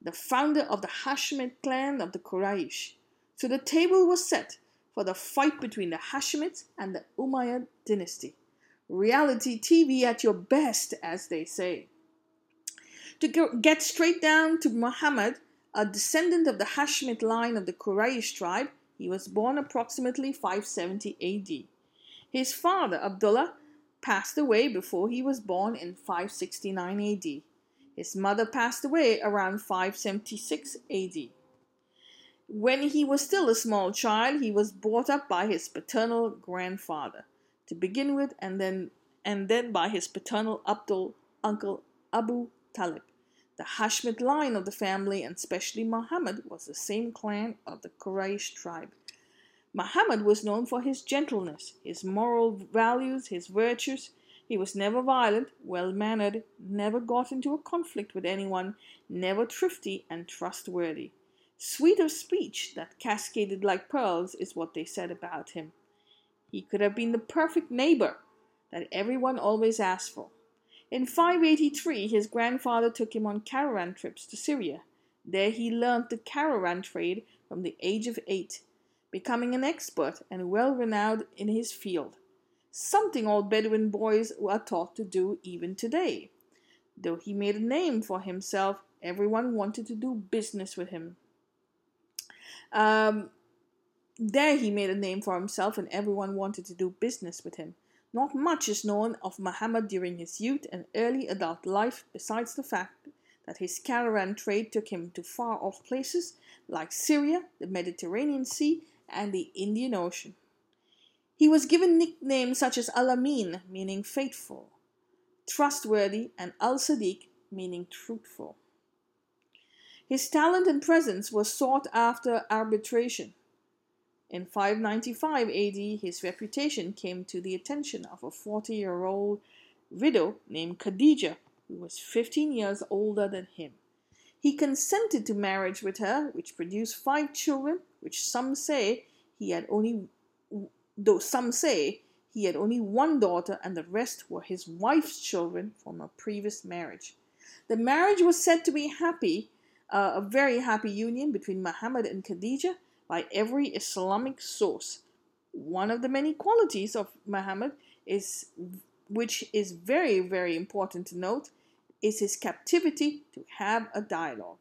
the 0.00 0.12
founder 0.12 0.62
of 0.62 0.82
the 0.82 0.88
Hashemite 1.04 1.62
clan 1.62 2.00
of 2.00 2.12
the 2.12 2.18
Quraysh. 2.18 2.92
So 3.36 3.48
the 3.48 3.58
table 3.58 4.06
was 4.06 4.28
set 4.28 4.58
for 4.94 5.02
the 5.02 5.14
fight 5.14 5.60
between 5.60 5.90
the 5.90 5.96
Hashemites 5.96 6.64
and 6.78 6.94
the 6.94 7.04
Umayyad 7.18 7.66
dynasty. 7.86 8.36
Reality 8.88 9.60
TV 9.60 10.02
at 10.02 10.22
your 10.22 10.34
best, 10.34 10.94
as 11.02 11.28
they 11.28 11.44
say. 11.44 11.88
To 13.20 13.28
get 13.60 13.82
straight 13.82 14.20
down 14.20 14.60
to 14.60 14.68
Muhammad, 14.68 15.36
a 15.74 15.86
descendant 15.86 16.46
of 16.46 16.58
the 16.58 16.64
Hashemite 16.64 17.22
line 17.22 17.56
of 17.56 17.66
the 17.66 17.72
Quraysh 17.72 18.34
tribe, 18.34 18.68
he 19.02 19.08
was 19.08 19.26
born 19.26 19.58
approximately 19.58 20.32
570 20.32 21.16
AD. 21.20 21.64
His 22.30 22.52
father, 22.52 23.02
Abdullah, 23.02 23.54
passed 24.00 24.38
away 24.38 24.68
before 24.68 25.08
he 25.08 25.22
was 25.22 25.40
born 25.40 25.74
in 25.74 25.96
569 25.96 27.00
AD. 27.00 27.42
His 27.96 28.14
mother 28.14 28.46
passed 28.46 28.84
away 28.84 29.20
around 29.20 29.58
576 29.60 30.76
AD. 30.88 31.30
When 32.46 32.82
he 32.82 33.04
was 33.04 33.22
still 33.22 33.48
a 33.48 33.56
small 33.56 33.90
child, 33.90 34.40
he 34.40 34.52
was 34.52 34.70
brought 34.70 35.10
up 35.10 35.28
by 35.28 35.48
his 35.48 35.68
paternal 35.68 36.30
grandfather 36.30 37.24
to 37.66 37.74
begin 37.74 38.14
with, 38.14 38.34
and 38.38 38.60
then 38.60 38.92
and 39.24 39.48
then 39.48 39.72
by 39.72 39.88
his 39.88 40.06
paternal 40.06 40.60
Abdul 40.64 41.14
uncle 41.42 41.82
Abu 42.12 42.50
Talib. 42.72 43.02
The 43.58 43.64
Hashmid 43.64 44.20
line 44.20 44.56
of 44.56 44.64
the 44.64 44.72
family, 44.72 45.22
and 45.22 45.36
especially 45.36 45.84
Muhammad, 45.84 46.42
was 46.48 46.64
the 46.64 46.74
same 46.74 47.12
clan 47.12 47.56
of 47.66 47.82
the 47.82 47.90
Quraysh 47.90 48.54
tribe. 48.54 48.92
Muhammad 49.74 50.22
was 50.22 50.44
known 50.44 50.66
for 50.66 50.82
his 50.82 51.02
gentleness, 51.02 51.74
his 51.84 52.04
moral 52.04 52.52
values, 52.52 53.28
his 53.28 53.46
virtues. 53.46 54.10
He 54.48 54.58
was 54.58 54.74
never 54.74 55.02
violent, 55.02 55.48
well 55.64 55.92
mannered, 55.92 56.44
never 56.58 57.00
got 57.00 57.32
into 57.32 57.54
a 57.54 57.58
conflict 57.58 58.14
with 58.14 58.24
anyone, 58.24 58.76
never 59.08 59.46
thrifty 59.46 60.04
and 60.10 60.28
trustworthy. 60.28 61.12
Sweet 61.56 62.00
of 62.00 62.10
speech 62.10 62.74
that 62.74 62.98
cascaded 62.98 63.64
like 63.64 63.88
pearls 63.88 64.34
is 64.34 64.56
what 64.56 64.74
they 64.74 64.84
said 64.84 65.10
about 65.10 65.50
him. 65.50 65.72
He 66.50 66.62
could 66.62 66.80
have 66.80 66.94
been 66.94 67.12
the 67.12 67.18
perfect 67.18 67.70
neighbor 67.70 68.18
that 68.72 68.88
everyone 68.92 69.38
always 69.38 69.78
asked 69.78 70.12
for. 70.12 70.28
In 70.92 71.06
583, 71.06 72.06
his 72.06 72.26
grandfather 72.26 72.90
took 72.90 73.16
him 73.16 73.26
on 73.26 73.40
caravan 73.40 73.94
trips 73.94 74.26
to 74.26 74.36
Syria. 74.36 74.82
There 75.24 75.48
he 75.48 75.70
learned 75.70 76.10
the 76.10 76.18
caravan 76.18 76.82
trade 76.82 77.22
from 77.48 77.62
the 77.62 77.78
age 77.80 78.06
of 78.06 78.18
eight, 78.26 78.60
becoming 79.10 79.54
an 79.54 79.64
expert 79.64 80.20
and 80.30 80.50
well 80.50 80.74
renowned 80.74 81.24
in 81.34 81.48
his 81.48 81.72
field. 81.72 82.16
Something 82.70 83.26
all 83.26 83.42
Bedouin 83.42 83.88
boys 83.88 84.34
are 84.46 84.58
taught 84.58 84.94
to 84.96 85.04
do 85.04 85.38
even 85.42 85.74
today. 85.74 86.30
Though 86.94 87.16
he 87.16 87.32
made 87.32 87.56
a 87.56 87.60
name 87.60 88.02
for 88.02 88.20
himself, 88.20 88.76
everyone 89.02 89.54
wanted 89.54 89.86
to 89.86 89.94
do 89.94 90.14
business 90.30 90.76
with 90.76 90.90
him. 90.90 91.16
Um, 92.70 93.30
there 94.18 94.58
he 94.58 94.70
made 94.70 94.90
a 94.90 94.94
name 94.94 95.22
for 95.22 95.36
himself, 95.36 95.78
and 95.78 95.88
everyone 95.90 96.34
wanted 96.34 96.66
to 96.66 96.74
do 96.74 96.94
business 97.00 97.42
with 97.42 97.54
him. 97.54 97.76
Not 98.12 98.34
much 98.34 98.68
is 98.68 98.84
known 98.84 99.16
of 99.22 99.38
Muhammad 99.38 99.88
during 99.88 100.18
his 100.18 100.40
youth 100.40 100.66
and 100.70 100.84
early 100.94 101.28
adult 101.28 101.64
life, 101.64 102.04
besides 102.12 102.54
the 102.54 102.62
fact 102.62 103.08
that 103.46 103.58
his 103.58 103.78
caravan 103.78 104.34
trade 104.34 104.70
took 104.70 104.88
him 104.88 105.10
to 105.14 105.22
far 105.22 105.58
off 105.62 105.84
places 105.84 106.34
like 106.68 106.92
Syria, 106.92 107.44
the 107.58 107.66
Mediterranean 107.66 108.44
Sea, 108.44 108.82
and 109.08 109.32
the 109.32 109.50
Indian 109.54 109.94
Ocean. 109.94 110.34
He 111.36 111.48
was 111.48 111.66
given 111.66 111.98
nicknames 111.98 112.58
such 112.58 112.78
as 112.78 112.90
Al 112.90 113.10
Amin, 113.10 113.62
meaning 113.68 114.02
faithful, 114.02 114.68
trustworthy, 115.48 116.30
and 116.38 116.52
Al 116.60 116.76
Sadiq, 116.78 117.26
meaning 117.50 117.86
truthful. 117.90 118.56
His 120.08 120.28
talent 120.28 120.68
and 120.68 120.82
presence 120.82 121.32
was 121.32 121.52
sought 121.52 121.86
after 121.92 122.44
arbitration. 122.50 123.34
In 124.32 124.46
595 124.46 125.48
AD, 125.50 126.00
his 126.00 126.22
reputation 126.24 126.94
came 126.94 127.22
to 127.26 127.42
the 127.42 127.54
attention 127.54 128.06
of 128.06 128.24
a 128.24 128.30
40 128.30 128.74
year 128.74 129.04
old 129.04 129.42
widow 129.90 130.36
named 130.48 130.78
Khadija, 130.78 131.36
who 131.68 131.74
was 131.74 131.98
15 131.98 132.50
years 132.50 132.82
older 132.88 133.28
than 133.28 133.46
him. 133.54 133.72
He 134.40 134.54
consented 134.56 135.26
to 135.26 135.34
marriage 135.34 135.82
with 135.82 135.98
her, 135.98 136.30
which 136.32 136.56
produced 136.56 136.96
five 136.96 137.34
children, 137.34 137.80
which 138.00 138.26
some 138.26 138.54
say 138.54 139.04
he 139.38 139.50
had 139.50 139.66
only, 139.68 140.08
though 140.96 141.18
some 141.18 141.52
say 141.52 142.00
he 142.32 142.44
had 142.44 142.56
only 142.56 142.80
one 142.80 143.20
daughter 143.20 143.60
and 143.62 143.76
the 143.76 143.84
rest 143.84 144.30
were 144.30 144.40
his 144.40 144.66
wife's 144.66 145.20
children 145.20 145.72
from 145.84 146.00
a 146.00 146.08
previous 146.08 146.64
marriage. 146.64 147.16
The 147.68 147.76
marriage 147.76 148.22
was 148.22 148.42
said 148.42 148.64
to 148.64 148.72
be 148.72 148.88
happy, 148.88 149.50
uh, 149.90 150.12
a 150.16 150.20
very 150.22 150.60
happy 150.60 150.90
union 150.90 151.32
between 151.32 151.62
Muhammad 151.62 152.06
and 152.06 152.24
Khadija, 152.24 152.76
by 153.12 153.26
every 153.30 153.68
Islamic 153.68 154.40
source. 154.40 155.00
One 155.52 155.90
of 155.90 156.00
the 156.00 156.08
many 156.08 156.32
qualities 156.32 156.96
of 156.96 157.08
Muhammad 157.26 157.72
is 158.06 158.46
which 159.10 159.44
is 159.52 159.72
very 159.72 160.20
very 160.20 160.56
important 160.56 161.08
to 161.08 161.18
note 161.18 161.50
is 162.00 162.20
his 162.20 162.38
captivity 162.38 163.20
to 163.34 163.44
have 163.58 163.88
a 163.94 164.00
dialogue. 164.00 164.56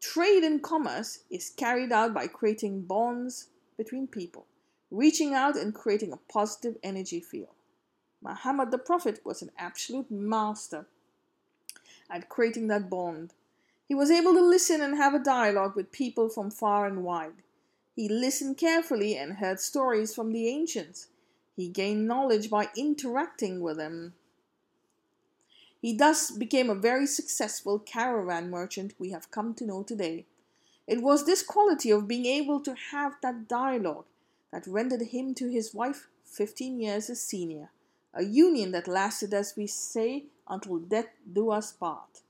Trade 0.00 0.42
and 0.42 0.60
commerce 0.60 1.20
is 1.30 1.50
carried 1.50 1.92
out 1.92 2.12
by 2.12 2.26
creating 2.26 2.82
bonds 2.82 3.46
between 3.76 4.08
people, 4.08 4.46
reaching 4.90 5.32
out 5.32 5.54
and 5.54 5.72
creating 5.72 6.12
a 6.12 6.24
positive 6.32 6.76
energy 6.82 7.20
field. 7.20 7.54
Muhammad 8.20 8.72
the 8.72 8.84
Prophet 8.90 9.20
was 9.24 9.40
an 9.40 9.52
absolute 9.56 10.10
master 10.10 10.86
at 12.10 12.28
creating 12.28 12.66
that 12.66 12.90
bond. 12.90 13.34
He 13.86 13.94
was 13.94 14.10
able 14.10 14.34
to 14.34 14.52
listen 14.54 14.80
and 14.80 14.96
have 14.96 15.14
a 15.14 15.28
dialogue 15.36 15.76
with 15.76 15.92
people 15.92 16.28
from 16.28 16.50
far 16.50 16.84
and 16.84 17.04
wide. 17.04 17.44
He 17.98 18.08
listened 18.08 18.58
carefully 18.58 19.16
and 19.16 19.38
heard 19.38 19.58
stories 19.58 20.14
from 20.14 20.30
the 20.30 20.46
ancients. 20.46 21.08
He 21.56 21.66
gained 21.68 22.06
knowledge 22.06 22.48
by 22.48 22.68
interacting 22.76 23.60
with 23.60 23.76
them. 23.76 24.14
He 25.82 25.96
thus 25.96 26.30
became 26.30 26.70
a 26.70 26.76
very 26.76 27.08
successful 27.08 27.80
caravan 27.80 28.50
merchant 28.50 28.94
we 29.00 29.10
have 29.10 29.32
come 29.32 29.52
to 29.54 29.66
know 29.66 29.82
today. 29.82 30.26
It 30.86 31.02
was 31.02 31.26
this 31.26 31.42
quality 31.42 31.90
of 31.90 32.06
being 32.06 32.24
able 32.24 32.60
to 32.60 32.76
have 32.92 33.16
that 33.20 33.48
dialogue 33.48 34.04
that 34.52 34.68
rendered 34.68 35.02
him 35.08 35.34
to 35.34 35.50
his 35.50 35.74
wife 35.74 36.06
15 36.24 36.78
years 36.78 37.08
his 37.08 37.20
senior, 37.20 37.70
a 38.14 38.22
union 38.22 38.70
that 38.70 38.86
lasted, 38.86 39.34
as 39.34 39.54
we 39.56 39.66
say, 39.66 40.26
until 40.48 40.78
death 40.78 41.08
do 41.32 41.50
us 41.50 41.72
part. 41.72 42.22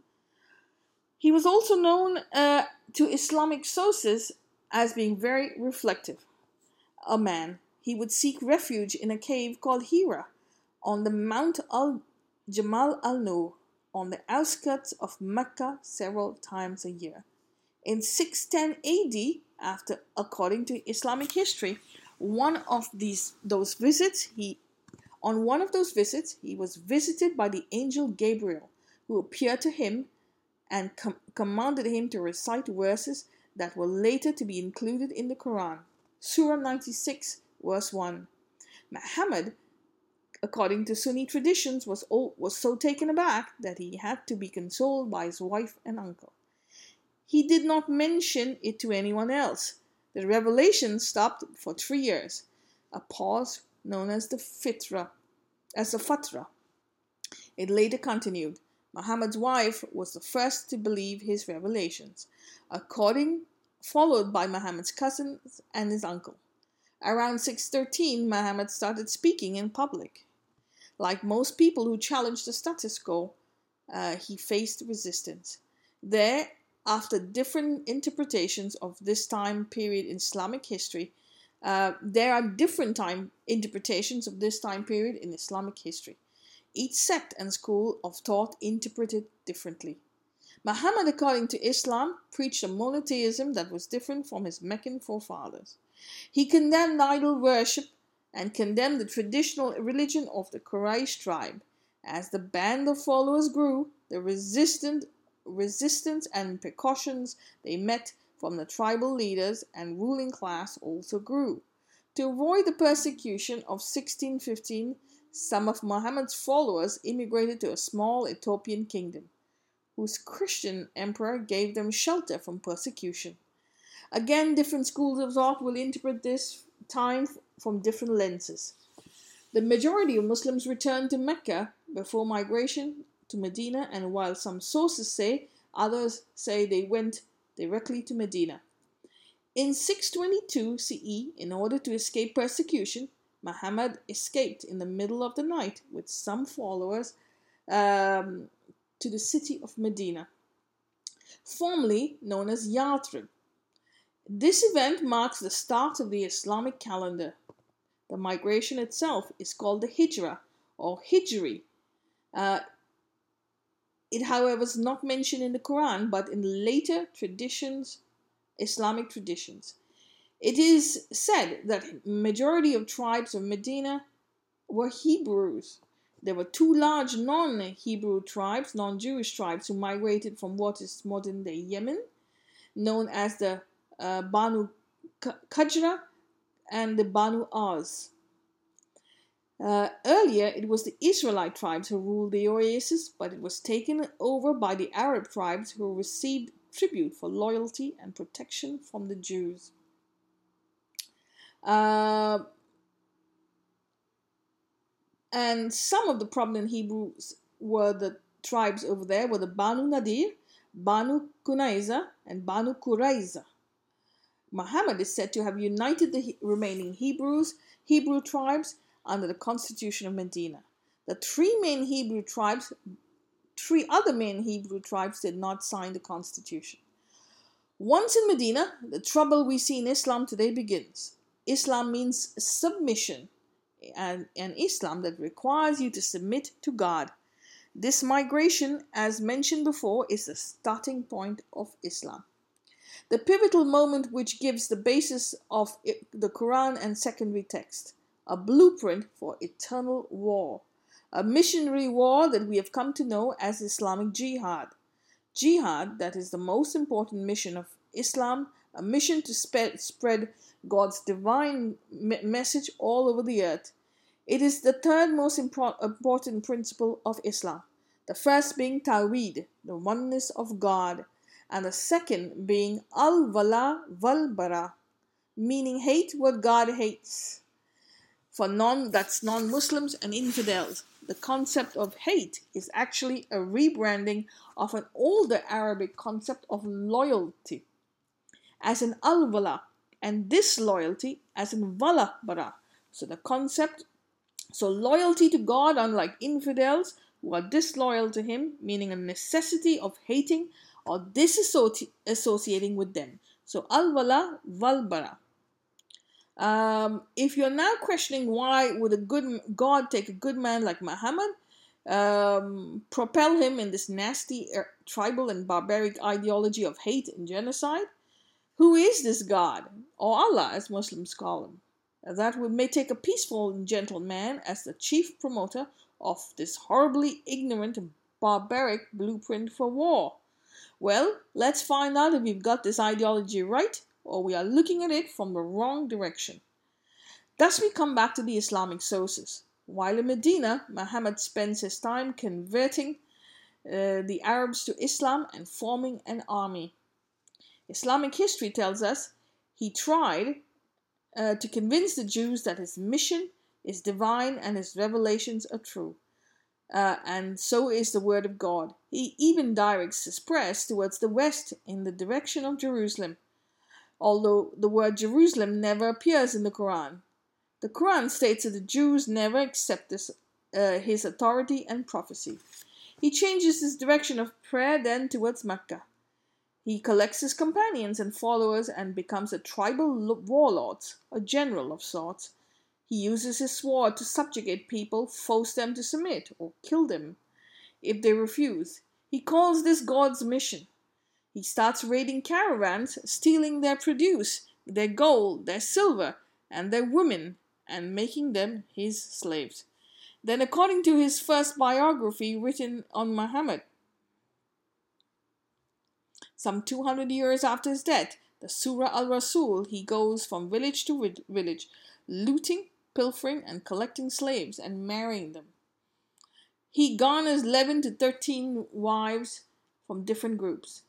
He 1.18 1.30
was 1.30 1.44
also 1.44 1.74
known 1.74 2.20
uh, 2.32 2.62
to 2.94 3.04
Islamic 3.04 3.66
sources 3.66 4.32
as 4.70 4.92
being 4.92 5.16
very 5.16 5.52
reflective. 5.58 6.24
A 7.06 7.18
man, 7.18 7.58
he 7.80 7.94
would 7.94 8.12
seek 8.12 8.38
refuge 8.42 8.94
in 8.94 9.10
a 9.10 9.18
cave 9.18 9.60
called 9.60 9.84
Hira 9.84 10.26
on 10.82 11.04
the 11.04 11.10
Mount 11.10 11.60
al 11.72 12.02
Jabal 12.48 13.00
al 13.02 13.18
Nur 13.18 13.54
on 13.94 14.10
the 14.10 14.20
outskirts 14.28 14.92
of 15.00 15.20
Mecca 15.20 15.78
several 15.82 16.34
times 16.34 16.84
a 16.84 16.90
year. 16.90 17.24
In 17.84 18.02
610 18.02 18.76
AD, 18.84 19.42
after 19.60 20.02
according 20.16 20.66
to 20.66 20.90
Islamic 20.90 21.32
history, 21.32 21.78
one 22.18 22.58
of 22.68 22.88
these 22.92 23.34
those 23.44 23.74
visits 23.74 24.28
he 24.36 24.58
on 25.22 25.44
one 25.44 25.60
of 25.60 25.72
those 25.72 25.92
visits 25.92 26.36
he 26.42 26.54
was 26.54 26.76
visited 26.76 27.36
by 27.36 27.48
the 27.48 27.66
angel 27.72 28.08
Gabriel, 28.08 28.68
who 29.06 29.18
appeared 29.18 29.60
to 29.62 29.70
him 29.70 30.06
and 30.70 30.94
com- 30.96 31.16
commanded 31.34 31.86
him 31.86 32.08
to 32.10 32.20
recite 32.20 32.66
verses 32.66 33.24
that 33.58 33.76
were 33.76 33.86
later 33.86 34.32
to 34.32 34.44
be 34.44 34.58
included 34.58 35.12
in 35.12 35.28
the 35.28 35.36
Quran. 35.36 35.80
Surah 36.20 36.56
96, 36.56 37.40
verse 37.62 37.92
1. 37.92 38.26
Muhammad, 38.90 39.52
according 40.42 40.84
to 40.86 40.96
Sunni 40.96 41.26
traditions, 41.26 41.86
was, 41.86 42.04
was 42.10 42.56
so 42.56 42.76
taken 42.76 43.10
aback 43.10 43.52
that 43.60 43.78
he 43.78 43.96
had 43.96 44.26
to 44.26 44.36
be 44.36 44.48
consoled 44.48 45.10
by 45.10 45.26
his 45.26 45.40
wife 45.40 45.78
and 45.84 45.98
uncle. 45.98 46.32
He 47.26 47.42
did 47.42 47.64
not 47.64 47.90
mention 47.90 48.56
it 48.62 48.78
to 48.78 48.92
anyone 48.92 49.30
else. 49.30 49.74
The 50.14 50.26
revelation 50.26 50.98
stopped 50.98 51.44
for 51.56 51.74
three 51.74 52.00
years, 52.00 52.44
a 52.92 53.00
pause 53.00 53.60
known 53.84 54.08
as 54.08 54.28
the 54.28 54.36
fitra, 54.36 55.10
as 55.76 55.92
the 55.92 55.98
fatra. 55.98 56.46
It 57.56 57.68
later 57.68 57.98
continued. 57.98 58.58
Muhammad's 58.98 59.38
wife 59.38 59.84
was 59.92 60.12
the 60.12 60.18
first 60.18 60.68
to 60.70 60.76
believe 60.76 61.22
his 61.22 61.46
revelations, 61.46 62.26
according 62.68 63.42
followed 63.80 64.32
by 64.32 64.44
Muhammad's 64.48 64.90
cousins 64.90 65.60
and 65.72 65.92
his 65.92 66.02
uncle. 66.02 66.34
Around 67.04 67.38
613, 67.38 68.28
Muhammad 68.28 68.72
started 68.72 69.08
speaking 69.08 69.54
in 69.54 69.70
public. 69.70 70.26
Like 70.98 71.22
most 71.22 71.56
people 71.56 71.84
who 71.84 71.96
challenged 71.96 72.44
the 72.44 72.52
status 72.52 72.98
quo, 72.98 73.34
uh, 73.92 74.16
he 74.16 74.36
faced 74.36 74.82
resistance. 74.88 75.58
There, 76.02 76.48
after 76.84 77.20
different 77.20 77.88
interpretations 77.88 78.74
of 78.86 78.98
this 79.00 79.28
time 79.28 79.64
period 79.66 80.06
in 80.06 80.16
Islamic 80.16 80.66
history, 80.66 81.12
uh, 81.62 81.92
there 82.02 82.34
are 82.34 82.42
different 82.42 82.96
time 82.96 83.30
interpretations 83.46 84.26
of 84.26 84.40
this 84.40 84.58
time 84.58 84.82
period 84.82 85.14
in 85.14 85.32
Islamic 85.32 85.78
history. 85.78 86.16
Each 86.78 86.94
sect 86.94 87.34
and 87.36 87.52
school 87.52 87.98
of 88.04 88.18
thought 88.18 88.54
interpreted 88.60 89.26
differently. 89.44 89.98
Muhammad, 90.62 91.08
according 91.08 91.48
to 91.48 91.66
Islam, 91.66 92.18
preached 92.30 92.62
a 92.62 92.68
monotheism 92.68 93.54
that 93.54 93.72
was 93.72 93.88
different 93.88 94.28
from 94.28 94.44
his 94.44 94.62
Meccan 94.62 95.00
forefathers. 95.00 95.76
He 96.30 96.46
condemned 96.46 97.02
idol 97.02 97.34
worship 97.34 97.86
and 98.32 98.54
condemned 98.54 99.00
the 99.00 99.06
traditional 99.06 99.72
religion 99.72 100.28
of 100.32 100.52
the 100.52 100.60
Quraysh 100.60 101.18
tribe. 101.18 101.62
As 102.04 102.30
the 102.30 102.38
band 102.38 102.88
of 102.88 103.02
followers 103.02 103.48
grew, 103.48 103.90
the 104.08 104.20
resistant, 104.20 105.06
resistance 105.44 106.28
and 106.32 106.60
precautions 106.60 107.34
they 107.64 107.76
met 107.76 108.12
from 108.38 108.56
the 108.56 108.64
tribal 108.64 109.12
leaders 109.12 109.64
and 109.74 109.98
ruling 110.00 110.30
class 110.30 110.78
also 110.78 111.18
grew. 111.18 111.60
To 112.14 112.28
avoid 112.28 112.66
the 112.66 112.72
persecution 112.72 113.58
of 113.66 113.82
1615, 113.82 114.94
some 115.32 115.68
of 115.68 115.82
Muhammad's 115.82 116.34
followers 116.34 116.98
immigrated 117.04 117.60
to 117.60 117.72
a 117.72 117.76
small 117.76 118.28
Ethiopian 118.28 118.86
kingdom, 118.86 119.24
whose 119.96 120.18
Christian 120.18 120.88
emperor 120.96 121.38
gave 121.38 121.74
them 121.74 121.90
shelter 121.90 122.38
from 122.38 122.60
persecution. 122.60 123.36
Again, 124.12 124.54
different 124.54 124.86
schools 124.86 125.18
of 125.18 125.34
thought 125.34 125.62
will 125.62 125.76
interpret 125.76 126.22
this 126.22 126.62
time 126.88 127.26
from 127.60 127.80
different 127.80 128.14
lenses. 128.14 128.74
The 129.52 129.60
majority 129.60 130.16
of 130.16 130.24
Muslims 130.24 130.66
returned 130.66 131.10
to 131.10 131.18
Mecca 131.18 131.72
before 131.94 132.26
migration 132.26 133.04
to 133.28 133.36
Medina, 133.36 133.88
and 133.92 134.12
while 134.12 134.34
some 134.34 134.60
sources 134.60 135.10
say, 135.10 135.48
others 135.74 136.22
say 136.34 136.64
they 136.64 136.82
went 136.82 137.22
directly 137.56 138.02
to 138.02 138.14
Medina. 138.14 138.60
In 139.54 139.74
622 139.74 140.78
CE, 140.78 141.32
in 141.36 141.52
order 141.52 141.78
to 141.78 141.92
escape 141.92 142.34
persecution, 142.34 143.08
Muhammad 143.42 143.98
escaped 144.08 144.64
in 144.64 144.78
the 144.78 144.86
middle 144.86 145.22
of 145.22 145.34
the 145.34 145.42
night 145.42 145.82
with 145.92 146.08
some 146.08 146.44
followers 146.44 147.14
um, 147.70 148.48
to 148.98 149.08
the 149.08 149.18
city 149.18 149.60
of 149.62 149.78
Medina, 149.78 150.28
formerly 151.44 152.16
known 152.20 152.48
as 152.48 152.68
Yathrib. 152.68 153.28
This 154.28 154.62
event 154.62 155.02
marks 155.02 155.40
the 155.40 155.50
start 155.50 156.00
of 156.00 156.10
the 156.10 156.24
Islamic 156.24 156.78
calendar. 156.78 157.34
The 158.10 158.16
migration 158.16 158.78
itself 158.78 159.30
is 159.38 159.54
called 159.54 159.80
the 159.80 159.88
Hijra 159.88 160.38
or 160.76 161.00
Hijri. 161.10 161.62
Uh, 162.34 162.60
it, 164.10 164.22
however, 164.24 164.62
is 164.62 164.76
not 164.76 165.04
mentioned 165.04 165.42
in 165.42 165.52
the 165.52 165.58
Quran, 165.58 166.10
but 166.10 166.28
in 166.28 166.64
later 166.64 167.06
traditions, 167.14 167.98
Islamic 168.58 169.10
traditions. 169.10 169.74
It 170.40 170.58
is 170.58 171.06
said 171.12 171.62
that 171.64 172.06
majority 172.06 172.74
of 172.74 172.86
tribes 172.86 173.34
of 173.34 173.42
Medina 173.42 174.04
were 174.68 174.88
Hebrews. 174.88 175.80
There 176.22 176.34
were 176.34 176.44
two 176.44 176.74
large 176.74 177.16
non-Hebrew 177.16 178.22
tribes, 178.22 178.74
non-Jewish 178.74 179.34
tribes, 179.34 179.66
who 179.66 179.74
migrated 179.74 180.38
from 180.38 180.56
what 180.56 180.80
is 180.80 181.04
modern-day 181.04 181.54
Yemen, 181.54 182.02
known 182.74 183.08
as 183.08 183.38
the 183.38 183.62
uh, 183.98 184.22
Banu 184.22 184.68
Kajra 185.20 185.98
and 186.70 186.98
the 186.98 187.04
Banu 187.04 187.46
Az. 187.52 188.10
Uh, 189.60 189.88
earlier, 190.06 190.46
it 190.46 190.68
was 190.68 190.84
the 190.84 190.94
Israelite 191.00 191.56
tribes 191.56 191.88
who 191.88 191.98
ruled 191.98 192.30
the 192.30 192.46
oasis, 192.46 193.08
but 193.08 193.32
it 193.32 193.40
was 193.40 193.58
taken 193.58 194.06
over 194.20 194.54
by 194.54 194.76
the 194.76 194.92
Arab 194.92 195.28
tribes 195.28 195.72
who 195.72 195.92
received 195.92 196.52
tribute 196.72 197.14
for 197.14 197.28
loyalty 197.28 197.96
and 198.00 198.14
protection 198.14 198.78
from 198.78 199.08
the 199.08 199.16
Jews. 199.16 199.72
Uh, 201.62 202.38
and 205.32 205.72
some 205.72 206.08
of 206.08 206.18
the 206.18 206.26
prominent 206.26 206.70
Hebrews 206.70 207.36
were 207.60 207.92
the 207.92 208.18
tribes 208.42 208.84
over 208.84 209.04
there 209.04 209.26
were 209.26 209.38
the 209.38 209.46
Banu 209.46 209.86
Nadir, 209.86 210.30
Banu 210.72 211.28
Kunaiza, 211.44 212.06
and 212.26 212.46
Banu 212.46 212.74
Quraiza. 212.74 213.44
Muhammad 214.50 215.00
is 215.00 215.14
said 215.14 215.32
to 215.32 215.44
have 215.44 215.58
united 215.58 216.12
the 216.12 216.36
remaining 216.40 216.94
Hebrews, 216.94 217.54
Hebrew 217.84 218.22
tribes 218.22 218.76
under 219.04 219.26
the 219.26 219.34
constitution 219.34 220.06
of 220.06 220.14
Medina. 220.14 220.60
The 221.06 221.16
three 221.16 221.56
main 221.60 221.84
Hebrew 221.84 222.22
tribes, 222.22 222.72
three 223.56 223.86
other 223.88 224.12
main 224.12 224.44
Hebrew 224.44 224.80
tribes 224.80 225.20
did 225.20 225.36
not 225.36 225.64
sign 225.64 225.92
the 225.92 226.00
constitution. 226.00 226.78
Once 227.78 228.16
in 228.16 228.26
Medina, 228.26 228.72
the 228.90 229.00
trouble 229.00 229.46
we 229.46 229.58
see 229.58 229.78
in 229.78 229.86
Islam 229.86 230.26
today 230.26 230.50
begins. 230.50 231.17
Islam 231.48 231.90
means 231.90 232.34
submission, 232.38 233.28
and 233.96 234.28
an 234.36 234.54
Islam 234.56 235.02
that 235.02 235.18
requires 235.18 235.80
you 235.80 235.90
to 235.90 236.02
submit 236.02 236.50
to 236.62 236.72
God. 236.72 237.10
This 237.74 238.02
migration, 238.02 238.84
as 238.92 239.20
mentioned 239.20 239.64
before, 239.64 240.06
is 240.10 240.26
the 240.26 240.34
starting 240.34 241.04
point 241.04 241.42
of 241.52 241.76
Islam. 241.82 242.24
The 243.08 243.18
pivotal 243.18 243.64
moment 243.64 244.12
which 244.12 244.40
gives 244.40 244.68
the 244.68 244.76
basis 244.76 245.34
of 245.50 245.76
the 246.12 246.28
Quran 246.28 246.76
and 246.82 246.98
secondary 246.98 247.44
text 247.44 247.94
a 248.26 248.36
blueprint 248.36 249.06
for 249.14 249.36
eternal 249.40 250.06
war, 250.10 250.60
a 251.12 251.22
missionary 251.22 251.88
war 251.88 252.28
that 252.28 252.46
we 252.46 252.56
have 252.56 252.72
come 252.72 252.92
to 252.92 253.04
know 253.04 253.34
as 253.40 253.62
Islamic 253.62 254.12
Jihad. 254.12 254.68
Jihad, 255.34 255.98
that 255.98 256.16
is 256.16 256.30
the 256.30 256.36
most 256.36 256.74
important 256.74 257.22
mission 257.22 257.56
of 257.56 257.66
Islam, 257.94 258.48
a 258.74 258.82
mission 258.82 259.22
to 259.22 259.32
spread 259.32 260.28
God's 260.68 261.00
divine 261.00 261.76
me- 261.90 262.20
message 262.22 262.70
all 262.78 263.08
over 263.08 263.22
the 263.22 263.42
earth. 263.42 263.72
It 264.26 264.42
is 264.42 264.60
the 264.60 264.72
third 264.72 265.10
most 265.14 265.38
impro- 265.38 265.82
important 265.82 266.44
principle 266.44 267.00
of 267.04 267.20
Islam. 267.24 267.62
The 268.06 268.14
first 268.14 268.56
being 268.56 268.80
Tawheed, 268.80 269.46
the 269.64 269.76
oneness 269.76 270.30
of 270.30 270.60
God, 270.60 271.04
and 271.50 271.64
the 271.64 271.72
second 271.72 272.46
being 272.46 272.84
Al 272.96 273.26
Wala 273.26 273.84
Wal 274.00 274.28
Bara, 274.28 274.74
meaning 275.36 275.80
hate 275.80 276.12
what 276.16 276.40
God 276.40 276.74
hates 276.74 277.40
for 278.30 278.48
non 278.48 278.90
that's 278.90 279.22
non-Muslims 279.22 279.94
and 279.94 280.14
infidels. 280.14 280.84
The 281.06 281.14
concept 281.14 281.76
of 281.76 281.94
hate 281.96 282.40
is 282.54 282.70
actually 282.74 283.26
a 283.30 283.38
rebranding 283.38 284.26
of 284.56 284.74
an 284.74 284.84
older 284.94 285.42
Arabic 285.48 285.96
concept 285.96 286.44
of 286.50 286.64
loyalty 286.64 287.64
as 288.60 288.82
an 288.82 288.96
al-wala 289.02 289.62
and 290.02 290.28
disloyalty 290.28 291.20
as 291.36 291.52
in 291.52 291.78
wala 291.78 292.14
bara. 292.22 292.54
So 292.92 293.06
the 293.06 293.16
concept 293.16 293.84
so 294.52 294.68
loyalty 294.68 295.28
to 295.30 295.38
God 295.38 295.76
unlike 295.76 296.16
infidels 296.20 296.94
who 297.20 297.34
are 297.34 297.42
disloyal 297.42 298.10
to 298.10 298.22
him 298.22 298.54
meaning 298.62 298.92
a 298.92 298.96
necessity 298.96 299.78
of 299.78 299.98
hating 300.06 300.48
or 300.86 301.00
disassociating 301.00 302.74
with 302.74 302.94
them. 302.94 303.20
So 303.44 303.66
al-wala 303.70 304.40
wal 304.44 304.84
bara. 304.84 305.18
Um, 306.36 307.02
if 307.16 307.36
you're 307.36 307.50
now 307.50 307.74
questioning 307.82 308.26
why 308.28 308.70
would 308.72 308.92
a 308.92 308.96
good 308.96 309.40
God 309.56 309.90
take 309.90 310.08
a 310.08 310.12
good 310.12 310.36
man 310.36 310.64
like 310.64 310.80
Muhammad, 310.80 311.30
um, 311.88 312.82
propel 312.90 313.36
him 313.40 313.58
in 313.58 313.70
this 313.70 313.88
nasty 313.88 314.48
er, 314.54 314.68
tribal 314.86 315.30
and 315.30 315.48
barbaric 315.48 316.02
ideology 316.02 316.64
of 316.64 316.78
hate 316.78 317.08
and 317.08 317.26
genocide, 317.26 317.86
who 318.58 318.74
is 318.74 319.02
this 319.02 319.22
God, 319.22 319.64
or 319.96 320.18
Allah 320.18 320.50
as 320.52 320.68
Muslims 320.68 321.14
call 321.14 321.44
him? 321.44 321.60
That 322.04 322.36
we 322.36 322.48
may 322.48 322.68
take 322.68 322.90
a 322.90 322.94
peaceful 322.94 323.50
and 323.50 323.66
gentle 323.66 324.00
man 324.00 324.42
as 324.46 324.64
the 324.64 324.74
chief 324.74 325.18
promoter 325.20 325.68
of 326.00 326.18
this 326.36 326.56
horribly 326.56 327.22
ignorant 327.26 327.76
and 327.78 327.92
barbaric 328.20 328.92
blueprint 328.92 329.52
for 329.52 329.68
war. 329.68 330.16
Well, 330.80 331.20
let's 331.34 331.62
find 331.62 331.96
out 331.96 332.14
if 332.14 332.22
we've 332.22 332.42
got 332.42 332.62
this 332.62 332.78
ideology 332.78 333.42
right 333.42 333.80
or 334.04 334.22
we 334.22 334.34
are 334.34 334.44
looking 334.44 334.82
at 334.82 334.90
it 334.90 335.10
from 335.10 335.34
the 335.34 335.40
wrong 335.40 335.88
direction. 335.88 336.40
Thus, 337.38 337.60
we 337.60 337.70
come 337.70 337.94
back 337.94 338.14
to 338.14 338.22
the 338.22 338.36
Islamic 338.36 338.82
sources. 338.82 339.44
While 339.66 339.98
in 339.98 340.06
Medina, 340.06 340.64
Muhammad 340.68 341.20
spends 341.20 341.60
his 341.60 341.78
time 341.78 342.14
converting 342.14 342.96
uh, 343.66 344.02
the 344.02 344.20
Arabs 344.24 344.64
to 344.64 344.82
Islam 344.82 345.26
and 345.34 345.48
forming 345.48 346.00
an 346.06 346.24
army. 346.28 346.74
Islamic 347.68 348.14
history 348.14 348.50
tells 348.50 348.82
us 348.82 349.12
he 349.54 349.70
tried 349.70 350.36
uh, 351.16 351.34
to 351.34 351.48
convince 351.48 351.94
the 351.94 352.04
Jews 352.04 352.44
that 352.44 352.58
his 352.58 352.78
mission 352.78 353.30
is 353.64 353.80
divine 353.80 354.38
and 354.38 354.56
his 354.56 354.76
revelations 354.76 355.46
are 355.46 355.58
true. 355.58 355.96
Uh, 356.72 356.96
and 357.04 357.40
so 357.40 357.70
is 357.70 357.92
the 357.92 358.00
word 358.00 358.26
of 358.26 358.38
God. 358.38 358.74
He 358.90 359.14
even 359.18 359.54
directs 359.54 360.04
his 360.04 360.20
press 360.20 360.66
towards 360.66 360.98
the 360.98 361.08
west 361.08 361.54
in 361.66 361.84
the 361.84 361.92
direction 361.92 362.44
of 362.44 362.58
Jerusalem 362.58 363.16
although 364.00 364.52
the 364.56 364.68
word 364.68 364.96
Jerusalem 364.96 365.60
never 365.60 365.88
appears 365.88 366.34
in 366.34 366.44
the 366.44 366.50
Quran. 366.50 367.00
The 367.60 367.68
Quran 367.68 368.10
states 368.10 368.44
that 368.44 368.50
the 368.50 368.60
Jews 368.60 369.08
never 369.08 369.38
accept 369.38 369.90
this 369.90 370.10
uh, 370.56 370.78
his 370.78 371.04
authority 371.04 371.66
and 371.68 371.86
prophecy. 371.86 372.38
He 373.00 373.10
changes 373.10 373.60
his 373.60 373.76
direction 373.76 374.18
of 374.18 374.40
prayer 374.42 374.82
then 374.82 375.08
towards 375.08 375.44
Mecca. 375.44 375.82
He 376.68 376.80
collects 376.80 377.22
his 377.22 377.32
companions 377.32 377.98
and 377.98 378.14
followers 378.14 378.68
and 378.68 378.94
becomes 378.94 379.32
a 379.32 379.38
tribal 379.38 379.90
warlord, 380.16 380.84
a 381.10 381.18
general 381.18 381.72
of 381.72 381.82
sorts. 381.82 382.32
He 382.84 382.96
uses 382.96 383.38
his 383.38 383.52
sword 383.52 383.96
to 383.96 384.04
subjugate 384.04 384.68
people, 384.68 385.06
force 385.06 385.54
them 385.54 385.72
to 385.72 385.82
submit, 385.82 386.30
or 386.38 386.52
kill 386.62 386.86
them 386.86 387.16
if 387.80 388.02
they 388.02 388.12
refuse. 388.12 388.82
He 389.10 389.18
calls 389.18 389.64
this 389.64 389.80
God's 389.80 390.22
mission. 390.22 390.66
He 391.32 391.42
starts 391.42 391.84
raiding 391.84 392.20
caravans, 392.20 392.98
stealing 393.10 393.62
their 393.62 393.76
produce, 393.76 394.42
their 394.66 394.88
gold, 394.88 395.46
their 395.46 395.60
silver, 395.60 396.16
and 396.50 396.70
their 396.70 396.84
women, 396.84 397.38
and 397.66 397.94
making 397.94 398.34
them 398.34 398.64
his 398.74 399.02
slaves. 399.02 399.64
Then, 400.22 400.42
according 400.42 400.82
to 400.82 400.98
his 400.98 401.18
first 401.18 401.56
biography 401.56 402.36
written 402.36 402.84
on 402.92 403.14
Muhammad, 403.14 403.62
some 406.38 406.62
200 406.62 407.10
years 407.10 407.42
after 407.42 407.68
his 407.68 407.82
death, 407.82 408.16
the 408.40 408.48
Surah 408.48 408.96
al 408.96 409.08
Rasul, 409.08 409.64
he 409.64 409.82
goes 409.82 410.24
from 410.24 410.48
village 410.48 410.84
to 410.84 411.12
village, 411.28 411.66
looting, 412.06 412.66
pilfering, 412.94 413.42
and 413.44 413.64
collecting 413.64 414.08
slaves 414.08 414.56
and 414.56 414.86
marrying 414.86 415.32
them. 415.32 415.46
He 416.70 416.96
garners 416.96 417.42
11 417.42 417.82
to 417.82 417.90
13 417.90 418.66
wives 418.70 419.46
from 419.88 420.04
different 420.04 420.38
groups. 420.38 420.82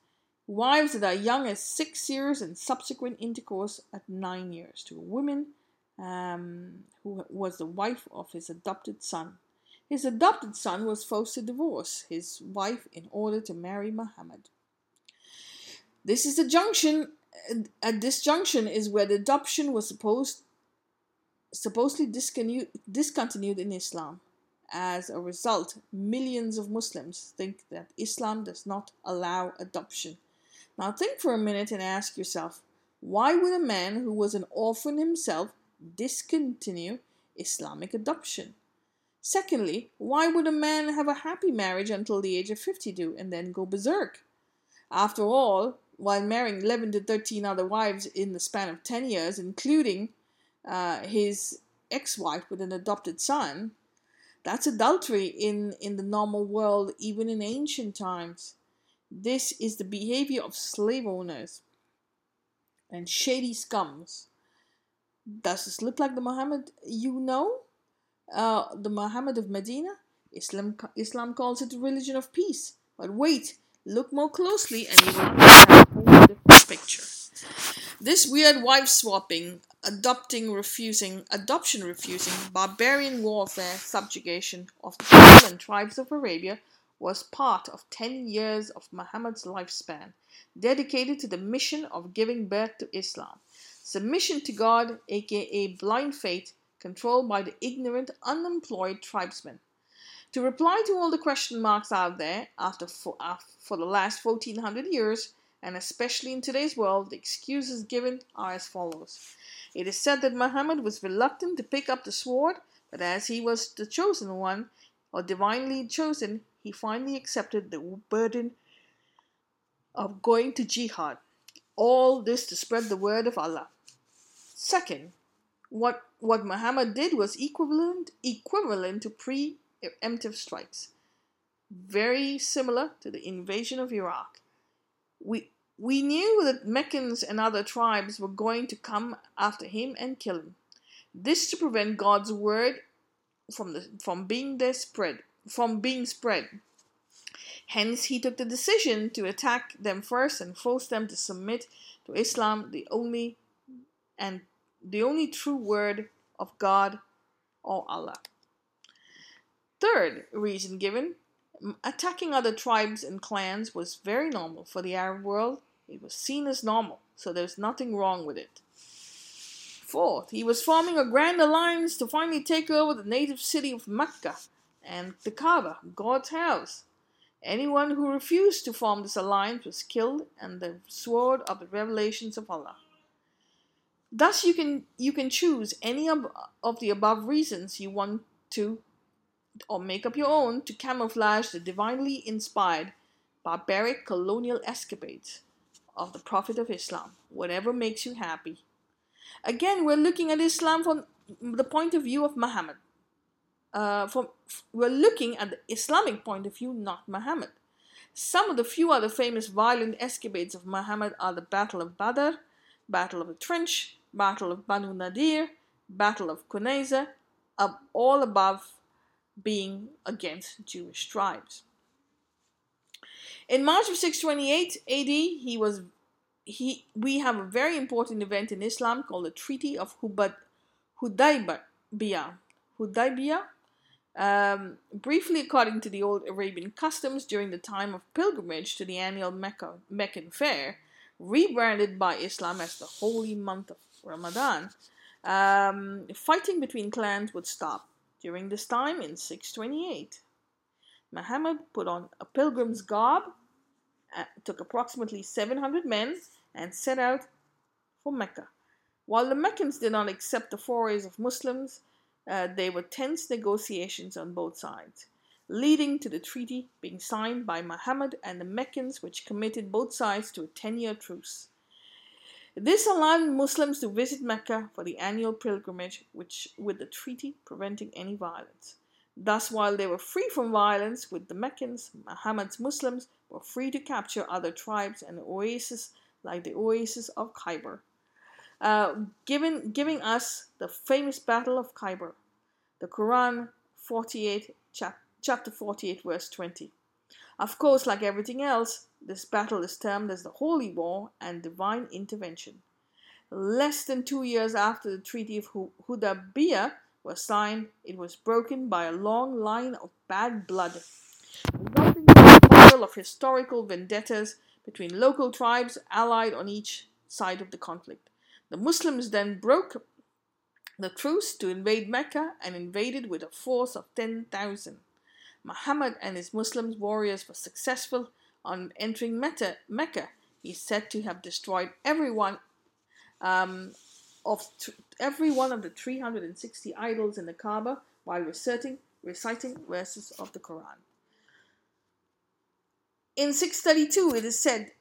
Wives 0.45 0.93
that 0.93 1.03
are 1.03 1.19
young 1.19 1.47
as 1.47 1.63
six 1.63 2.07
years 2.12 2.43
and 2.43 2.55
subsequent 2.55 3.17
intercourse 3.19 3.81
at 3.91 4.07
nine 4.07 4.53
years 4.53 4.83
to 4.83 4.97
a 4.97 5.01
woman 5.01 5.47
um, 5.97 6.83
who 7.03 7.25
was 7.27 7.57
the 7.57 7.65
wife 7.65 8.07
of 8.12 8.31
his 8.33 8.51
adopted 8.51 9.01
son. 9.01 9.39
His 9.89 10.05
adopted 10.05 10.55
son 10.55 10.85
was 10.85 11.03
forced 11.03 11.33
to 11.33 11.41
divorce 11.41 12.05
his 12.07 12.39
wife 12.45 12.88
in 12.93 13.07
order 13.09 13.41
to 13.41 13.53
marry 13.55 13.89
Muhammad. 13.89 14.49
This 16.03 16.25
is 16.25 16.35
the 16.38 16.47
junction. 16.47 17.12
At 17.81 18.01
this 18.01 18.21
junction 18.21 18.67
is 18.67 18.89
where 18.89 19.05
the 19.05 19.15
adoption 19.15 19.73
was 19.73 19.88
supposed 19.88 20.43
supposedly 21.51 22.05
discontinued, 22.05 23.59
in 23.59 23.71
Islam. 23.71 24.19
As 24.71 25.09
a 25.09 25.19
result, 25.19 25.77
millions 25.91 26.59
of 26.59 26.69
Muslims 26.69 27.33
think 27.35 27.63
that 27.71 27.91
Islam 27.97 28.43
does 28.43 28.67
not 28.67 28.91
allow 29.03 29.53
adoption. 29.59 30.17
Now, 30.77 30.91
think 30.91 31.19
for 31.19 31.33
a 31.33 31.39
minute 31.39 31.71
and 31.71 31.81
ask 31.81 32.17
yourself 32.17 32.62
why 33.01 33.33
would 33.33 33.53
a 33.53 33.65
man 33.65 34.03
who 34.03 34.13
was 34.13 34.35
an 34.35 34.45
orphan 34.49 34.97
himself 34.97 35.53
discontinue 35.95 36.99
Islamic 37.35 37.93
adoption? 37.93 38.55
Secondly, 39.21 39.91
why 39.97 40.27
would 40.27 40.47
a 40.47 40.51
man 40.51 40.93
have 40.93 41.07
a 41.07 41.23
happy 41.25 41.51
marriage 41.51 41.89
until 41.89 42.21
the 42.21 42.38
age 42.38 42.49
of 42.49 42.59
52 42.59 43.15
and 43.17 43.31
then 43.33 43.51
go 43.51 43.65
berserk? 43.65 44.19
After 44.91 45.23
all, 45.23 45.77
while 45.99 46.21
marrying 46.21 46.62
11 46.62 46.93
to 46.93 47.03
13 47.03 47.45
other 47.45 47.65
wives 47.65 48.05
in 48.05 48.31
the 48.31 48.39
span 48.39 48.69
of 48.69 48.83
10 48.83 49.09
years, 49.09 49.38
including 49.38 50.09
uh, 50.65 50.99
his 50.99 51.59
ex 51.91 52.17
wife 52.17 52.43
with 52.49 52.62
an 52.62 52.71
adopted 52.71 53.19
son, 53.19 53.71
that's 54.43 54.65
adultery 54.65 55.25
in, 55.25 55.73
in 55.81 55.97
the 55.97 56.03
normal 56.03 56.45
world, 56.45 56.93
even 56.99 57.27
in 57.27 57.41
ancient 57.41 57.95
times. 57.97 58.55
This 59.12 59.51
is 59.59 59.75
the 59.75 59.83
behavior 59.83 60.41
of 60.41 60.55
slave 60.55 61.05
owners 61.05 61.62
and 62.89 63.09
shady 63.09 63.53
scums. 63.53 64.27
Does 65.41 65.65
this 65.65 65.81
look 65.81 65.99
like 65.99 66.15
the 66.15 66.21
Muhammad 66.21 66.71
you 66.88 67.19
know? 67.19 67.59
Uh, 68.33 68.65
the 68.73 68.89
Muhammad 68.89 69.38
of 69.38 69.49
Medina? 69.49 69.95
Islam, 70.31 70.77
Islam 70.95 71.33
calls 71.33 71.62
it 71.62 71.73
a 71.73 71.79
religion 71.79 72.15
of 72.15 72.31
peace. 72.31 72.73
But 72.97 73.13
wait, 73.13 73.57
look 73.85 74.13
more 74.13 74.29
closely 74.29 74.88
and 74.88 74.99
you 74.99 75.12
will 75.13 75.79
picture. 76.69 77.03
This 77.99 78.27
weird 78.27 78.62
wife 78.62 78.88
swapping, 78.88 79.62
adopting 79.84 80.51
refusing, 80.51 81.25
adoption 81.32 81.84
refusing, 81.84 82.34
barbarian 82.53 83.23
warfare, 83.23 83.75
subjugation 83.77 84.67
of 84.84 84.97
the 84.97 85.03
people 85.05 85.49
and 85.49 85.60
tribes 85.60 85.97
of 85.97 86.12
Arabia 86.12 86.60
was 86.99 87.23
part 87.23 87.69
of 87.69 87.89
10 87.89 88.27
years 88.27 88.69
of 88.71 88.88
Muhammad's 88.91 89.45
lifespan, 89.45 90.13
dedicated 90.60 91.17
to 91.19 91.27
the 91.27 91.38
mission 91.38 91.86
of 91.86 92.13
giving 92.13 92.47
birth 92.47 92.77
to 92.77 92.97
Islam. 92.97 93.39
Submission 93.82 94.41
to 94.41 94.51
God, 94.51 94.99
aka 95.08 95.67
blind 95.67 96.13
faith, 96.13 96.53
controlled 96.79 97.27
by 97.27 97.41
the 97.41 97.55
ignorant, 97.62 98.12
unemployed 98.23 99.01
tribesmen. 99.01 99.60
To 100.34 100.41
reply 100.41 100.84
to 100.86 100.93
all 100.93 101.10
the 101.10 101.17
question 101.17 101.62
marks 101.62 101.91
out 101.91 102.17
there 102.17 102.49
after 102.60 102.86
for, 102.86 103.15
uh, 103.19 103.38
for 103.60 103.77
the 103.77 103.86
last 103.86 104.23
1400 104.23 104.86
years, 104.86 105.34
and 105.62 105.76
especially 105.76 106.32
in 106.32 106.41
today's 106.41 106.78
world, 106.78 107.10
the 107.10 107.17
excuses 107.17 107.84
given 107.84 108.19
are 108.36 108.54
as 108.54 108.67
follows. 108.67 109.36
It 109.76 109.88
is 109.88 110.00
said 110.00 110.22
that 110.22 110.34
Muhammad 110.34 110.84
was 110.84 111.04
reluctant 111.04 111.58
to 111.58 111.63
pick 111.63 111.89
up 111.89 112.04
the 112.04 112.12
sword, 112.12 112.58
but 112.91 113.02
as 113.02 113.28
he 113.28 113.41
was 113.41 113.74
the 113.74 113.86
chosen 113.86 114.36
one, 114.36 114.69
or 115.12 115.22
divinely 115.22 115.88
chosen, 115.88 116.41
he 116.63 116.72
finally 116.72 117.15
accepted 117.15 117.72
the 117.72 117.80
burden 118.10 118.52
of 119.95 120.22
going 120.22 120.54
to 120.54 120.63
jihad. 120.63 121.17
All 121.76 122.22
this 122.22 122.45
to 122.48 122.56
spread 122.56 122.86
the 122.86 122.98
word 122.98 123.28
of 123.28 123.38
Allah. 123.38 123.67
Second, 124.54 125.13
what, 125.69 126.04
what 126.19 126.45
Muhammad 126.45 126.93
did 126.93 127.17
was 127.17 127.36
equivalent, 127.36 128.12
equivalent 128.24 129.04
to 129.04 129.10
preemptive 129.10 130.36
strikes, 130.36 130.89
very 131.72 132.38
similar 132.38 132.91
to 133.02 133.12
the 133.12 133.26
invasion 133.26 133.80
of 133.80 133.93
Iraq 133.93 134.39
we 135.23 135.49
we 135.77 136.01
knew 136.01 136.43
that 136.43 136.67
Meccans 136.67 137.23
and 137.23 137.39
other 137.39 137.63
tribes 137.63 138.19
were 138.19 138.27
going 138.27 138.67
to 138.67 138.75
come 138.75 139.15
after 139.38 139.65
him 139.65 139.95
and 139.97 140.19
kill 140.19 140.36
him. 140.36 140.55
This 141.13 141.49
to 141.51 141.58
prevent 141.58 141.97
God's 141.97 142.34
word 142.34 142.82
from 143.53 143.73
the 143.73 143.88
from 144.01 144.25
being 144.25 144.58
there 144.58 144.73
spread 144.73 145.19
from 145.47 145.79
being 145.79 146.05
spread. 146.05 146.47
Hence 147.67 148.05
he 148.05 148.19
took 148.19 148.38
the 148.38 148.45
decision 148.45 149.10
to 149.12 149.25
attack 149.25 149.75
them 149.79 150.01
first 150.01 150.41
and 150.41 150.58
force 150.58 150.88
them 150.88 151.08
to 151.08 151.15
submit 151.15 151.67
to 152.05 152.13
Islam, 152.13 152.69
the 152.71 152.88
only 152.89 153.38
and 154.17 154.41
the 154.84 155.03
only 155.03 155.27
true 155.27 155.55
word 155.55 156.10
of 156.39 156.58
God 156.58 156.99
or 157.63 157.86
Allah. 157.88 158.15
Third 159.79 160.25
reason 160.32 160.77
given 160.77 161.15
attacking 161.84 162.34
other 162.34 162.54
tribes 162.54 163.04
and 163.04 163.22
clans 163.22 163.76
was 163.76 164.00
very 164.04 164.30
normal 164.30 164.65
for 164.65 164.82
the 164.82 164.95
Arab 164.95 165.24
world. 165.24 165.60
It 165.88 166.02
was 166.02 166.13
seen 166.13 166.48
as 166.48 166.63
normal, 166.63 167.00
so 167.15 167.34
there's 167.34 167.58
nothing 167.58 167.95
wrong 167.95 168.26
with 168.26 168.38
it. 168.38 168.62
Fourth, 168.74 170.30
he 170.30 170.43
was 170.43 170.62
forming 170.62 170.98
a 171.00 171.10
grand 171.10 171.41
alliance 171.41 171.98
to 171.98 172.08
finally 172.08 172.43
take 172.43 172.69
over 172.69 172.93
the 172.93 173.10
native 173.10 173.39
city 173.39 173.72
of 173.72 173.88
Mecca 173.88 174.36
and 174.84 175.15
the 175.24 175.32
Kaaba, 175.32 175.80
God's 175.95 176.30
house. 176.30 176.84
Anyone 177.41 177.91
who 177.91 178.12
refused 178.12 178.65
to 178.65 178.74
form 178.74 179.02
this 179.02 179.15
alliance 179.15 179.65
was 179.65 179.82
killed 179.82 180.28
and 180.39 180.60
the 180.60 180.76
sword 180.88 181.41
of 181.50 181.60
the 181.60 181.65
revelations 181.65 182.38
of 182.38 182.50
Allah. 182.50 182.76
Thus, 184.12 184.43
you 184.43 184.54
can 184.54 184.86
you 184.98 185.13
can 185.13 185.30
choose 185.30 185.74
any 185.82 186.08
of, 186.10 186.26
of 186.63 186.80
the 186.80 186.89
above 186.89 187.26
reasons 187.26 187.80
you 187.80 187.89
want 187.89 188.24
to 188.52 188.80
or 189.67 189.79
make 189.79 190.05
up 190.05 190.15
your 190.15 190.27
own 190.27 190.62
to 190.63 190.73
camouflage 190.73 191.49
the 191.49 191.59
divinely 191.59 192.27
inspired, 192.27 192.93
barbaric 193.43 194.05
colonial 194.05 194.59
escapades 194.65 195.41
of 195.95 196.13
the 196.13 196.19
Prophet 196.19 196.57
of 196.57 196.69
Islam, 196.69 197.12
whatever 197.29 197.73
makes 197.73 198.05
you 198.05 198.15
happy. 198.15 198.59
Again, 199.43 199.85
we're 199.85 199.97
looking 199.97 200.31
at 200.31 200.39
Islam 200.39 200.83
from 200.83 201.05
the 201.41 201.63
point 201.63 201.93
of 201.93 202.03
view 202.03 202.25
of 202.25 202.38
Muhammad. 202.38 202.77
Uh, 203.73 204.07
from 204.07 204.29
we're 204.73 204.89
looking 204.89 205.38
at 205.38 205.51
the 205.51 205.59
Islamic 205.67 206.25
point 206.25 206.47
of 206.47 206.57
view, 206.57 206.73
not 206.73 207.07
Muhammad. 207.07 207.49
Some 208.13 208.49
of 208.49 208.57
the 208.57 208.63
few 208.63 208.91
other 208.91 209.09
famous 209.09 209.47
violent 209.47 209.95
escapades 209.99 210.55
of 210.55 210.65
Muhammad 210.65 211.13
are 211.19 211.33
the 211.33 211.41
Battle 211.41 211.81
of 211.81 211.97
Badr, 211.97 212.31
Battle 212.89 213.21
of 213.21 213.27
the 213.27 213.35
Trench, 213.35 213.97
Battle 214.13 214.51
of 214.51 214.65
Banu 214.65 214.93
Nadir, 214.93 215.49
Battle 215.88 216.29
of 216.29 216.47
Qunayza, 216.49 217.07
of 217.57 217.75
all 217.93 218.23
above 218.23 218.73
being 219.43 219.89
against 220.06 220.65
Jewish 220.65 221.08
tribes. 221.08 221.63
In 223.47 223.65
March 223.65 223.89
of 223.89 223.97
628 223.97 224.78
AD, 224.88 225.08
he 225.08 225.58
was 225.58 225.82
he 226.45 226.86
we 226.95 227.19
have 227.19 227.38
a 227.38 227.43
very 227.43 227.78
important 227.78 228.23
event 228.23 228.52
in 228.52 228.62
Islam 228.63 229.04
called 229.04 229.25
the 229.25 229.32
Treaty 229.32 229.78
of 229.78 229.95
Hudaybiyah. 230.02 231.60
Hudaybiyah. 232.80 233.41
Um, 234.15 234.78
briefly, 234.93 235.41
according 235.41 235.82
to 235.82 235.89
the 235.89 236.04
old 236.04 236.23
Arabian 236.28 236.71
customs, 236.71 237.25
during 237.25 237.52
the 237.52 237.58
time 237.58 237.93
of 237.93 238.02
pilgrimage 238.13 238.75
to 238.78 238.86
the 238.86 238.97
annual 238.97 239.32
Mecca, 239.32 239.73
Meccan 239.89 240.32
fair, 240.32 240.78
rebranded 241.19 241.99
by 241.99 242.15
Islam 242.15 242.62
as 242.62 242.78
the 242.78 242.86
holy 242.86 243.36
month 243.36 243.69
of 243.71 243.78
Ramadan, 244.04 244.71
um, 245.23 246.08
fighting 246.15 246.60
between 246.60 246.91
clans 246.91 247.34
would 247.34 247.47
stop. 247.47 247.88
During 248.21 248.49
this 248.49 248.65
time, 248.65 249.01
in 249.01 249.15
628, 249.15 250.21
Muhammad 251.12 251.58
put 251.73 251.88
on 251.88 252.10
a 252.19 252.25
pilgrim's 252.25 252.82
garb, 252.82 253.23
uh, 254.15 254.25
took 254.43 254.60
approximately 254.60 255.23
700 255.23 255.86
men, 255.86 256.15
and 256.53 256.73
set 256.73 256.99
out 256.99 257.21
for 258.03 258.12
Mecca. 258.12 258.49
While 259.05 259.29
the 259.29 259.36
Meccans 259.36 259.79
did 259.79 259.93
not 259.93 260.10
accept 260.10 260.51
the 260.51 260.58
forays 260.58 261.05
of 261.05 261.17
Muslims, 261.17 261.82
uh, 262.29 262.47
there 262.47 262.71
were 262.71 262.82
tense 262.82 263.29
negotiations 263.29 264.17
on 264.17 264.34
both 264.34 264.58
sides, 264.58 265.08
leading 265.47 265.97
to 265.99 266.10
the 266.10 266.19
treaty 266.19 266.69
being 266.82 266.99
signed 266.99 267.45
by 267.45 267.62
Muhammad 267.62 268.15
and 268.23 268.39
the 268.39 268.45
Meccans, 268.45 269.01
which 269.01 269.25
committed 269.25 269.71
both 269.71 269.93
sides 269.93 270.32
to 270.34 270.43
a 270.43 270.47
10 270.47 270.77
year 270.77 270.93
truce. 270.93 271.47
This 272.62 272.86
allowed 272.86 273.30
Muslims 273.30 273.80
to 273.80 273.88
visit 273.88 274.22
Mecca 274.22 274.69
for 274.76 274.84
the 274.84 274.98
annual 274.98 275.32
pilgrimage, 275.32 276.04
which, 276.12 276.50
with 276.58 276.78
the 276.78 276.86
treaty 276.86 277.36
preventing 277.45 277.89
any 277.93 278.15
violence. 278.15 278.76
Thus, 279.15 279.50
while 279.50 279.78
they 279.78 279.88
were 279.88 279.98
free 279.98 280.30
from 280.34 280.52
violence 280.52 281.10
with 281.10 281.30
the 281.30 281.36
Meccans, 281.36 281.91
Muhammad's 282.06 282.60
Muslims 282.60 283.08
were 283.30 283.39
free 283.39 283.72
to 283.72 283.80
capture 283.80 284.26
other 284.30 284.52
tribes 284.52 285.02
and 285.02 285.22
oases 285.26 285.91
like 286.24 286.43
the 286.43 286.54
oasis 286.54 287.08
of 287.15 287.34
Khyber, 287.34 287.80
uh, 288.60 288.95
giving, 289.26 290.02
us 290.02 290.48
the 290.58 290.67
famous 290.67 291.17
Battle 291.17 291.58
of 291.58 291.74
Khyber, 291.74 292.13
the 292.80 292.88
Quran 292.88 293.48
48, 293.78 294.54
chap- 294.74 295.00
chapter 295.22 295.50
48, 295.50 296.04
verse 296.04 296.28
20. 296.28 296.72
Of 297.39 297.58
course, 297.58 297.88
like 297.88 298.04
everything 298.04 298.41
else, 298.41 298.88
this 299.02 299.23
battle 299.23 299.63
is 299.63 299.78
termed 299.78 300.12
as 300.12 300.23
the 300.23 300.30
Holy 300.30 300.73
War 300.73 301.12
and 301.21 301.41
Divine 301.41 301.88
Intervention. 301.89 302.62
Less 303.32 303.86
than 303.86 304.04
two 304.04 304.23
years 304.23 304.56
after 304.56 304.91
the 304.91 305.02
Treaty 305.02 305.38
of 305.38 305.47
Hudaybiyah 305.88 306.73
was 307.02 307.23
signed, 307.23 307.67
it 307.86 307.97
was 307.97 308.17
broken 308.17 308.67
by 308.67 308.86
a 308.86 308.91
long 308.91 309.39
line 309.39 309.75
of 309.75 309.91
bad 310.10 310.47
blood, 310.47 310.82
resulting 311.58 312.04
in 312.04 312.25
a 312.25 312.39
spiral 312.43 312.84
of 312.84 312.95
historical 312.95 313.65
vendettas 313.65 314.36
between 314.65 314.99
local 314.99 315.32
tribes 315.32 315.78
allied 315.91 316.34
on 316.34 316.49
each 316.49 316.88
side 317.08 317.39
of 317.39 317.52
the 317.52 317.58
conflict. 317.58 318.10
The 318.49 318.58
Muslims 318.58 319.12
then 319.12 319.39
broke 319.39 319.82
the 320.78 320.89
truce 320.89 321.36
to 321.36 321.47
invade 321.47 321.88
Mecca 321.88 322.34
and 322.43 322.56
invaded 322.56 323.10
with 323.10 323.23
a 323.23 323.28
force 323.28 323.78
of 323.78 323.86
10,000. 323.95 324.80
Muhammad 325.43 325.95
and 326.02 326.17
his 326.17 326.34
Muslim 326.34 326.78
warriors 326.80 327.28
were 327.28 327.34
successful 327.34 328.12
on 328.43 328.73
entering 328.78 329.19
Mecca. 329.19 330.10
He 330.41 330.52
is 330.52 330.62
said 330.62 330.89
to 330.91 331.02
have 331.04 331.21
destroyed 331.21 331.71
everyone 331.84 332.39
um, 333.21 333.73
of 334.25 334.41
every 334.99 335.32
one 335.32 335.52
of 335.52 335.62
the 335.62 335.69
360 335.69 336.75
idols 336.75 337.17
in 337.17 337.25
the 337.25 337.34
Kaaba 337.34 337.82
while 338.04 338.21
reciting, 338.21 338.78
reciting 339.04 339.58
verses 339.67 340.12
of 340.19 340.32
the 340.34 340.39
Quran. 340.39 340.80
In 343.15 343.34
632, 343.34 344.15
it 344.15 344.25
is 344.25 344.39
said 344.39 344.71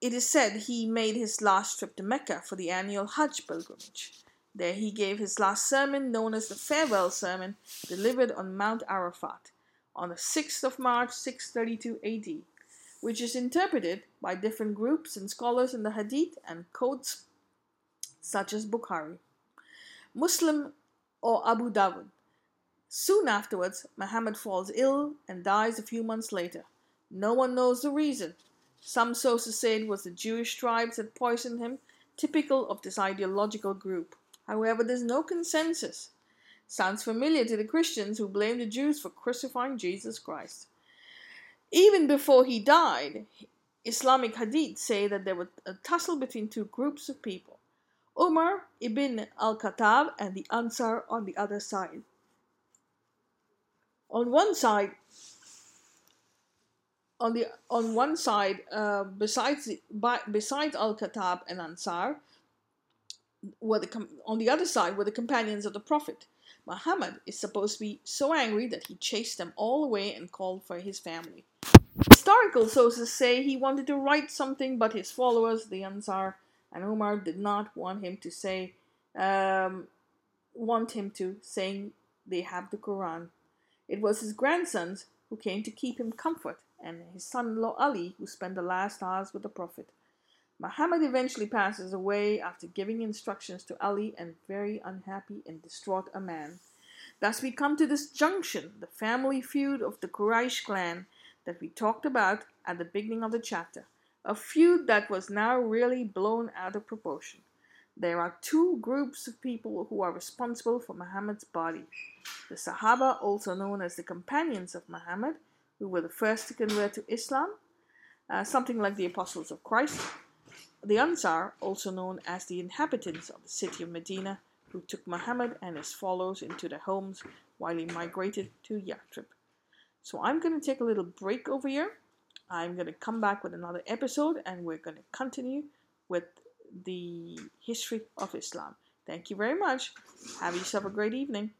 it 0.00 0.12
is 0.12 0.28
said 0.28 0.52
he 0.52 0.86
made 0.86 1.16
his 1.16 1.40
last 1.40 1.78
trip 1.78 1.96
to 1.96 2.02
Mecca 2.02 2.42
for 2.44 2.54
the 2.54 2.70
annual 2.70 3.06
Hajj 3.06 3.46
pilgrimage. 3.46 4.25
There 4.56 4.72
he 4.72 4.90
gave 4.90 5.18
his 5.18 5.38
last 5.38 5.68
sermon, 5.68 6.10
known 6.10 6.32
as 6.32 6.48
the 6.48 6.54
Farewell 6.54 7.10
Sermon, 7.10 7.56
delivered 7.88 8.32
on 8.32 8.56
Mount 8.56 8.82
Arafat 8.88 9.50
on 9.94 10.08
the 10.08 10.14
6th 10.14 10.64
of 10.64 10.78
March 10.78 11.12
632 11.12 12.00
AD, 12.02 12.42
which 13.02 13.20
is 13.20 13.36
interpreted 13.36 14.04
by 14.22 14.34
different 14.34 14.74
groups 14.74 15.14
and 15.14 15.28
scholars 15.28 15.74
in 15.74 15.82
the 15.82 15.90
Hadith 15.90 16.38
and 16.48 16.64
codes 16.72 17.24
such 18.22 18.54
as 18.54 18.64
Bukhari, 18.64 19.18
Muslim, 20.14 20.72
or 21.20 21.46
Abu 21.46 21.70
Dawud. 21.70 22.06
Soon 22.88 23.28
afterwards, 23.28 23.84
Muhammad 23.98 24.38
falls 24.38 24.72
ill 24.74 25.12
and 25.28 25.44
dies 25.44 25.78
a 25.78 25.82
few 25.82 26.02
months 26.02 26.32
later. 26.32 26.64
No 27.10 27.34
one 27.34 27.54
knows 27.54 27.82
the 27.82 27.90
reason. 27.90 28.34
Some 28.80 29.12
sources 29.12 29.58
say 29.58 29.76
it 29.82 29.86
was 29.86 30.04
the 30.04 30.10
Jewish 30.10 30.54
tribes 30.54 30.96
that 30.96 31.14
poisoned 31.14 31.60
him, 31.60 31.78
typical 32.16 32.66
of 32.70 32.80
this 32.80 32.98
ideological 32.98 33.74
group. 33.74 34.16
However, 34.46 34.84
there's 34.84 35.02
no 35.02 35.22
consensus. 35.22 36.10
Sounds 36.66 37.02
familiar 37.02 37.44
to 37.44 37.56
the 37.56 37.64
Christians 37.64 38.18
who 38.18 38.28
blame 38.28 38.58
the 38.58 38.66
Jews 38.66 39.00
for 39.00 39.10
crucifying 39.10 39.78
Jesus 39.78 40.18
Christ. 40.18 40.66
Even 41.70 42.06
before 42.06 42.44
he 42.44 42.58
died, 42.60 43.26
Islamic 43.84 44.36
hadith 44.36 44.78
say 44.78 45.06
that 45.06 45.24
there 45.24 45.36
was 45.36 45.48
a 45.64 45.74
tussle 45.74 46.16
between 46.16 46.48
two 46.48 46.64
groups 46.66 47.08
of 47.08 47.22
people 47.22 47.58
Umar 48.18 48.66
ibn 48.80 49.26
al 49.40 49.58
Khattab 49.58 50.10
and 50.18 50.34
the 50.34 50.46
Ansar 50.50 51.04
on 51.08 51.24
the 51.24 51.36
other 51.36 51.60
side. 51.60 52.02
On 54.10 54.30
one 54.30 54.54
side, 54.54 54.92
on 57.20 57.34
the 57.34 57.46
on 57.70 57.94
one 57.94 58.16
side, 58.16 58.62
uh, 58.72 59.04
besides 59.04 59.68
besides 60.30 60.74
al 60.74 60.96
Khattab 60.96 61.42
and 61.48 61.60
Ansar, 61.60 62.16
were 63.60 63.78
the 63.78 64.08
on 64.26 64.38
the 64.38 64.50
other 64.50 64.66
side 64.66 64.96
were 64.96 65.04
the 65.04 65.10
companions 65.10 65.66
of 65.66 65.72
the 65.72 65.80
Prophet. 65.80 66.26
Muhammad 66.66 67.20
is 67.26 67.38
supposed 67.38 67.74
to 67.74 67.80
be 67.80 68.00
so 68.02 68.34
angry 68.34 68.66
that 68.66 68.86
he 68.88 68.96
chased 68.96 69.38
them 69.38 69.52
all 69.56 69.84
away 69.84 70.12
and 70.12 70.32
called 70.32 70.64
for 70.64 70.78
his 70.80 70.98
family. 70.98 71.44
Historical 72.10 72.68
sources 72.68 73.12
say 73.12 73.42
he 73.42 73.56
wanted 73.56 73.86
to 73.86 73.96
write 73.96 74.30
something, 74.30 74.76
but 74.76 74.92
his 74.92 75.10
followers, 75.10 75.66
the 75.66 75.84
Ansar 75.84 76.36
and 76.72 76.84
Umar, 76.84 77.16
did 77.18 77.38
not 77.38 77.74
want 77.76 78.04
him 78.04 78.16
to 78.18 78.30
say, 78.30 78.74
um, 79.16 79.86
want 80.54 80.92
him 80.92 81.10
to, 81.12 81.36
saying 81.40 81.92
they 82.26 82.40
have 82.40 82.70
the 82.70 82.76
Quran. 82.76 83.28
It 83.88 84.00
was 84.00 84.20
his 84.20 84.32
grandsons 84.32 85.06
who 85.30 85.36
came 85.36 85.62
to 85.62 85.70
keep 85.70 86.00
him 86.00 86.12
comfort, 86.12 86.58
and 86.82 87.02
his 87.14 87.24
son-in-law 87.24 87.76
Ali 87.78 88.14
who 88.18 88.26
spent 88.26 88.56
the 88.56 88.62
last 88.62 89.02
hours 89.02 89.32
with 89.32 89.42
the 89.42 89.48
Prophet. 89.48 89.88
Muhammad 90.58 91.02
eventually 91.02 91.46
passes 91.46 91.92
away 91.92 92.40
after 92.40 92.66
giving 92.66 93.02
instructions 93.02 93.62
to 93.64 93.76
Ali 93.84 94.14
and 94.16 94.34
very 94.48 94.80
unhappy 94.84 95.42
and 95.46 95.62
distraught 95.62 96.08
a 96.14 96.20
man. 96.20 96.60
Thus, 97.20 97.42
we 97.42 97.50
come 97.50 97.76
to 97.76 97.86
this 97.86 98.10
junction, 98.10 98.72
the 98.80 98.86
family 98.86 99.42
feud 99.42 99.82
of 99.82 100.00
the 100.00 100.08
Quraysh 100.08 100.64
clan 100.64 101.06
that 101.44 101.60
we 101.60 101.68
talked 101.68 102.06
about 102.06 102.44
at 102.66 102.78
the 102.78 102.84
beginning 102.84 103.22
of 103.22 103.32
the 103.32 103.38
chapter. 103.38 103.84
A 104.24 104.34
feud 104.34 104.86
that 104.86 105.10
was 105.10 105.30
now 105.30 105.58
really 105.58 106.04
blown 106.04 106.50
out 106.56 106.74
of 106.74 106.86
proportion. 106.86 107.40
There 107.96 108.20
are 108.20 108.36
two 108.42 108.78
groups 108.80 109.26
of 109.26 109.40
people 109.40 109.86
who 109.88 110.02
are 110.02 110.12
responsible 110.12 110.80
for 110.80 110.94
Muhammad's 110.94 111.44
body 111.44 111.84
the 112.48 112.54
Sahaba, 112.54 113.20
also 113.22 113.54
known 113.54 113.82
as 113.82 113.96
the 113.96 114.02
companions 114.02 114.74
of 114.74 114.88
Muhammad, 114.88 115.36
who 115.78 115.88
were 115.88 116.00
the 116.00 116.08
first 116.08 116.48
to 116.48 116.54
convert 116.54 116.94
to 116.94 117.04
Islam, 117.08 117.50
uh, 118.30 118.44
something 118.44 118.78
like 118.78 118.96
the 118.96 119.06
apostles 119.06 119.50
of 119.50 119.62
Christ, 119.64 120.00
the 120.86 120.98
Ansar, 120.98 121.54
also 121.60 121.90
known 121.90 122.20
as 122.26 122.44
the 122.44 122.60
inhabitants 122.60 123.28
of 123.28 123.42
the 123.42 123.48
city 123.48 123.82
of 123.82 123.90
Medina, 123.90 124.40
who 124.70 124.80
took 124.82 125.06
Muhammad 125.06 125.56
and 125.60 125.76
his 125.76 125.92
followers 125.92 126.42
into 126.42 126.68
their 126.68 126.78
homes 126.78 127.22
while 127.58 127.76
he 127.76 127.86
migrated 127.86 128.50
to 128.64 128.74
Yathrib. 128.74 129.26
So 130.02 130.22
I'm 130.22 130.38
going 130.38 130.58
to 130.58 130.64
take 130.64 130.80
a 130.80 130.84
little 130.84 131.04
break 131.04 131.48
over 131.48 131.68
here. 131.68 131.90
I'm 132.48 132.74
going 132.74 132.86
to 132.86 132.92
come 132.92 133.20
back 133.20 133.42
with 133.42 133.54
another 133.54 133.82
episode 133.86 134.36
and 134.46 134.64
we're 134.64 134.76
going 134.76 134.96
to 134.96 135.02
continue 135.10 135.64
with 136.08 136.24
the 136.84 137.38
history 137.60 138.02
of 138.16 138.34
Islam. 138.34 138.76
Thank 139.06 139.30
you 139.30 139.36
very 139.36 139.58
much. 139.58 139.92
Have 140.40 140.54
yourself 140.54 140.84
a 140.84 140.90
great 140.90 141.14
evening. 141.14 141.50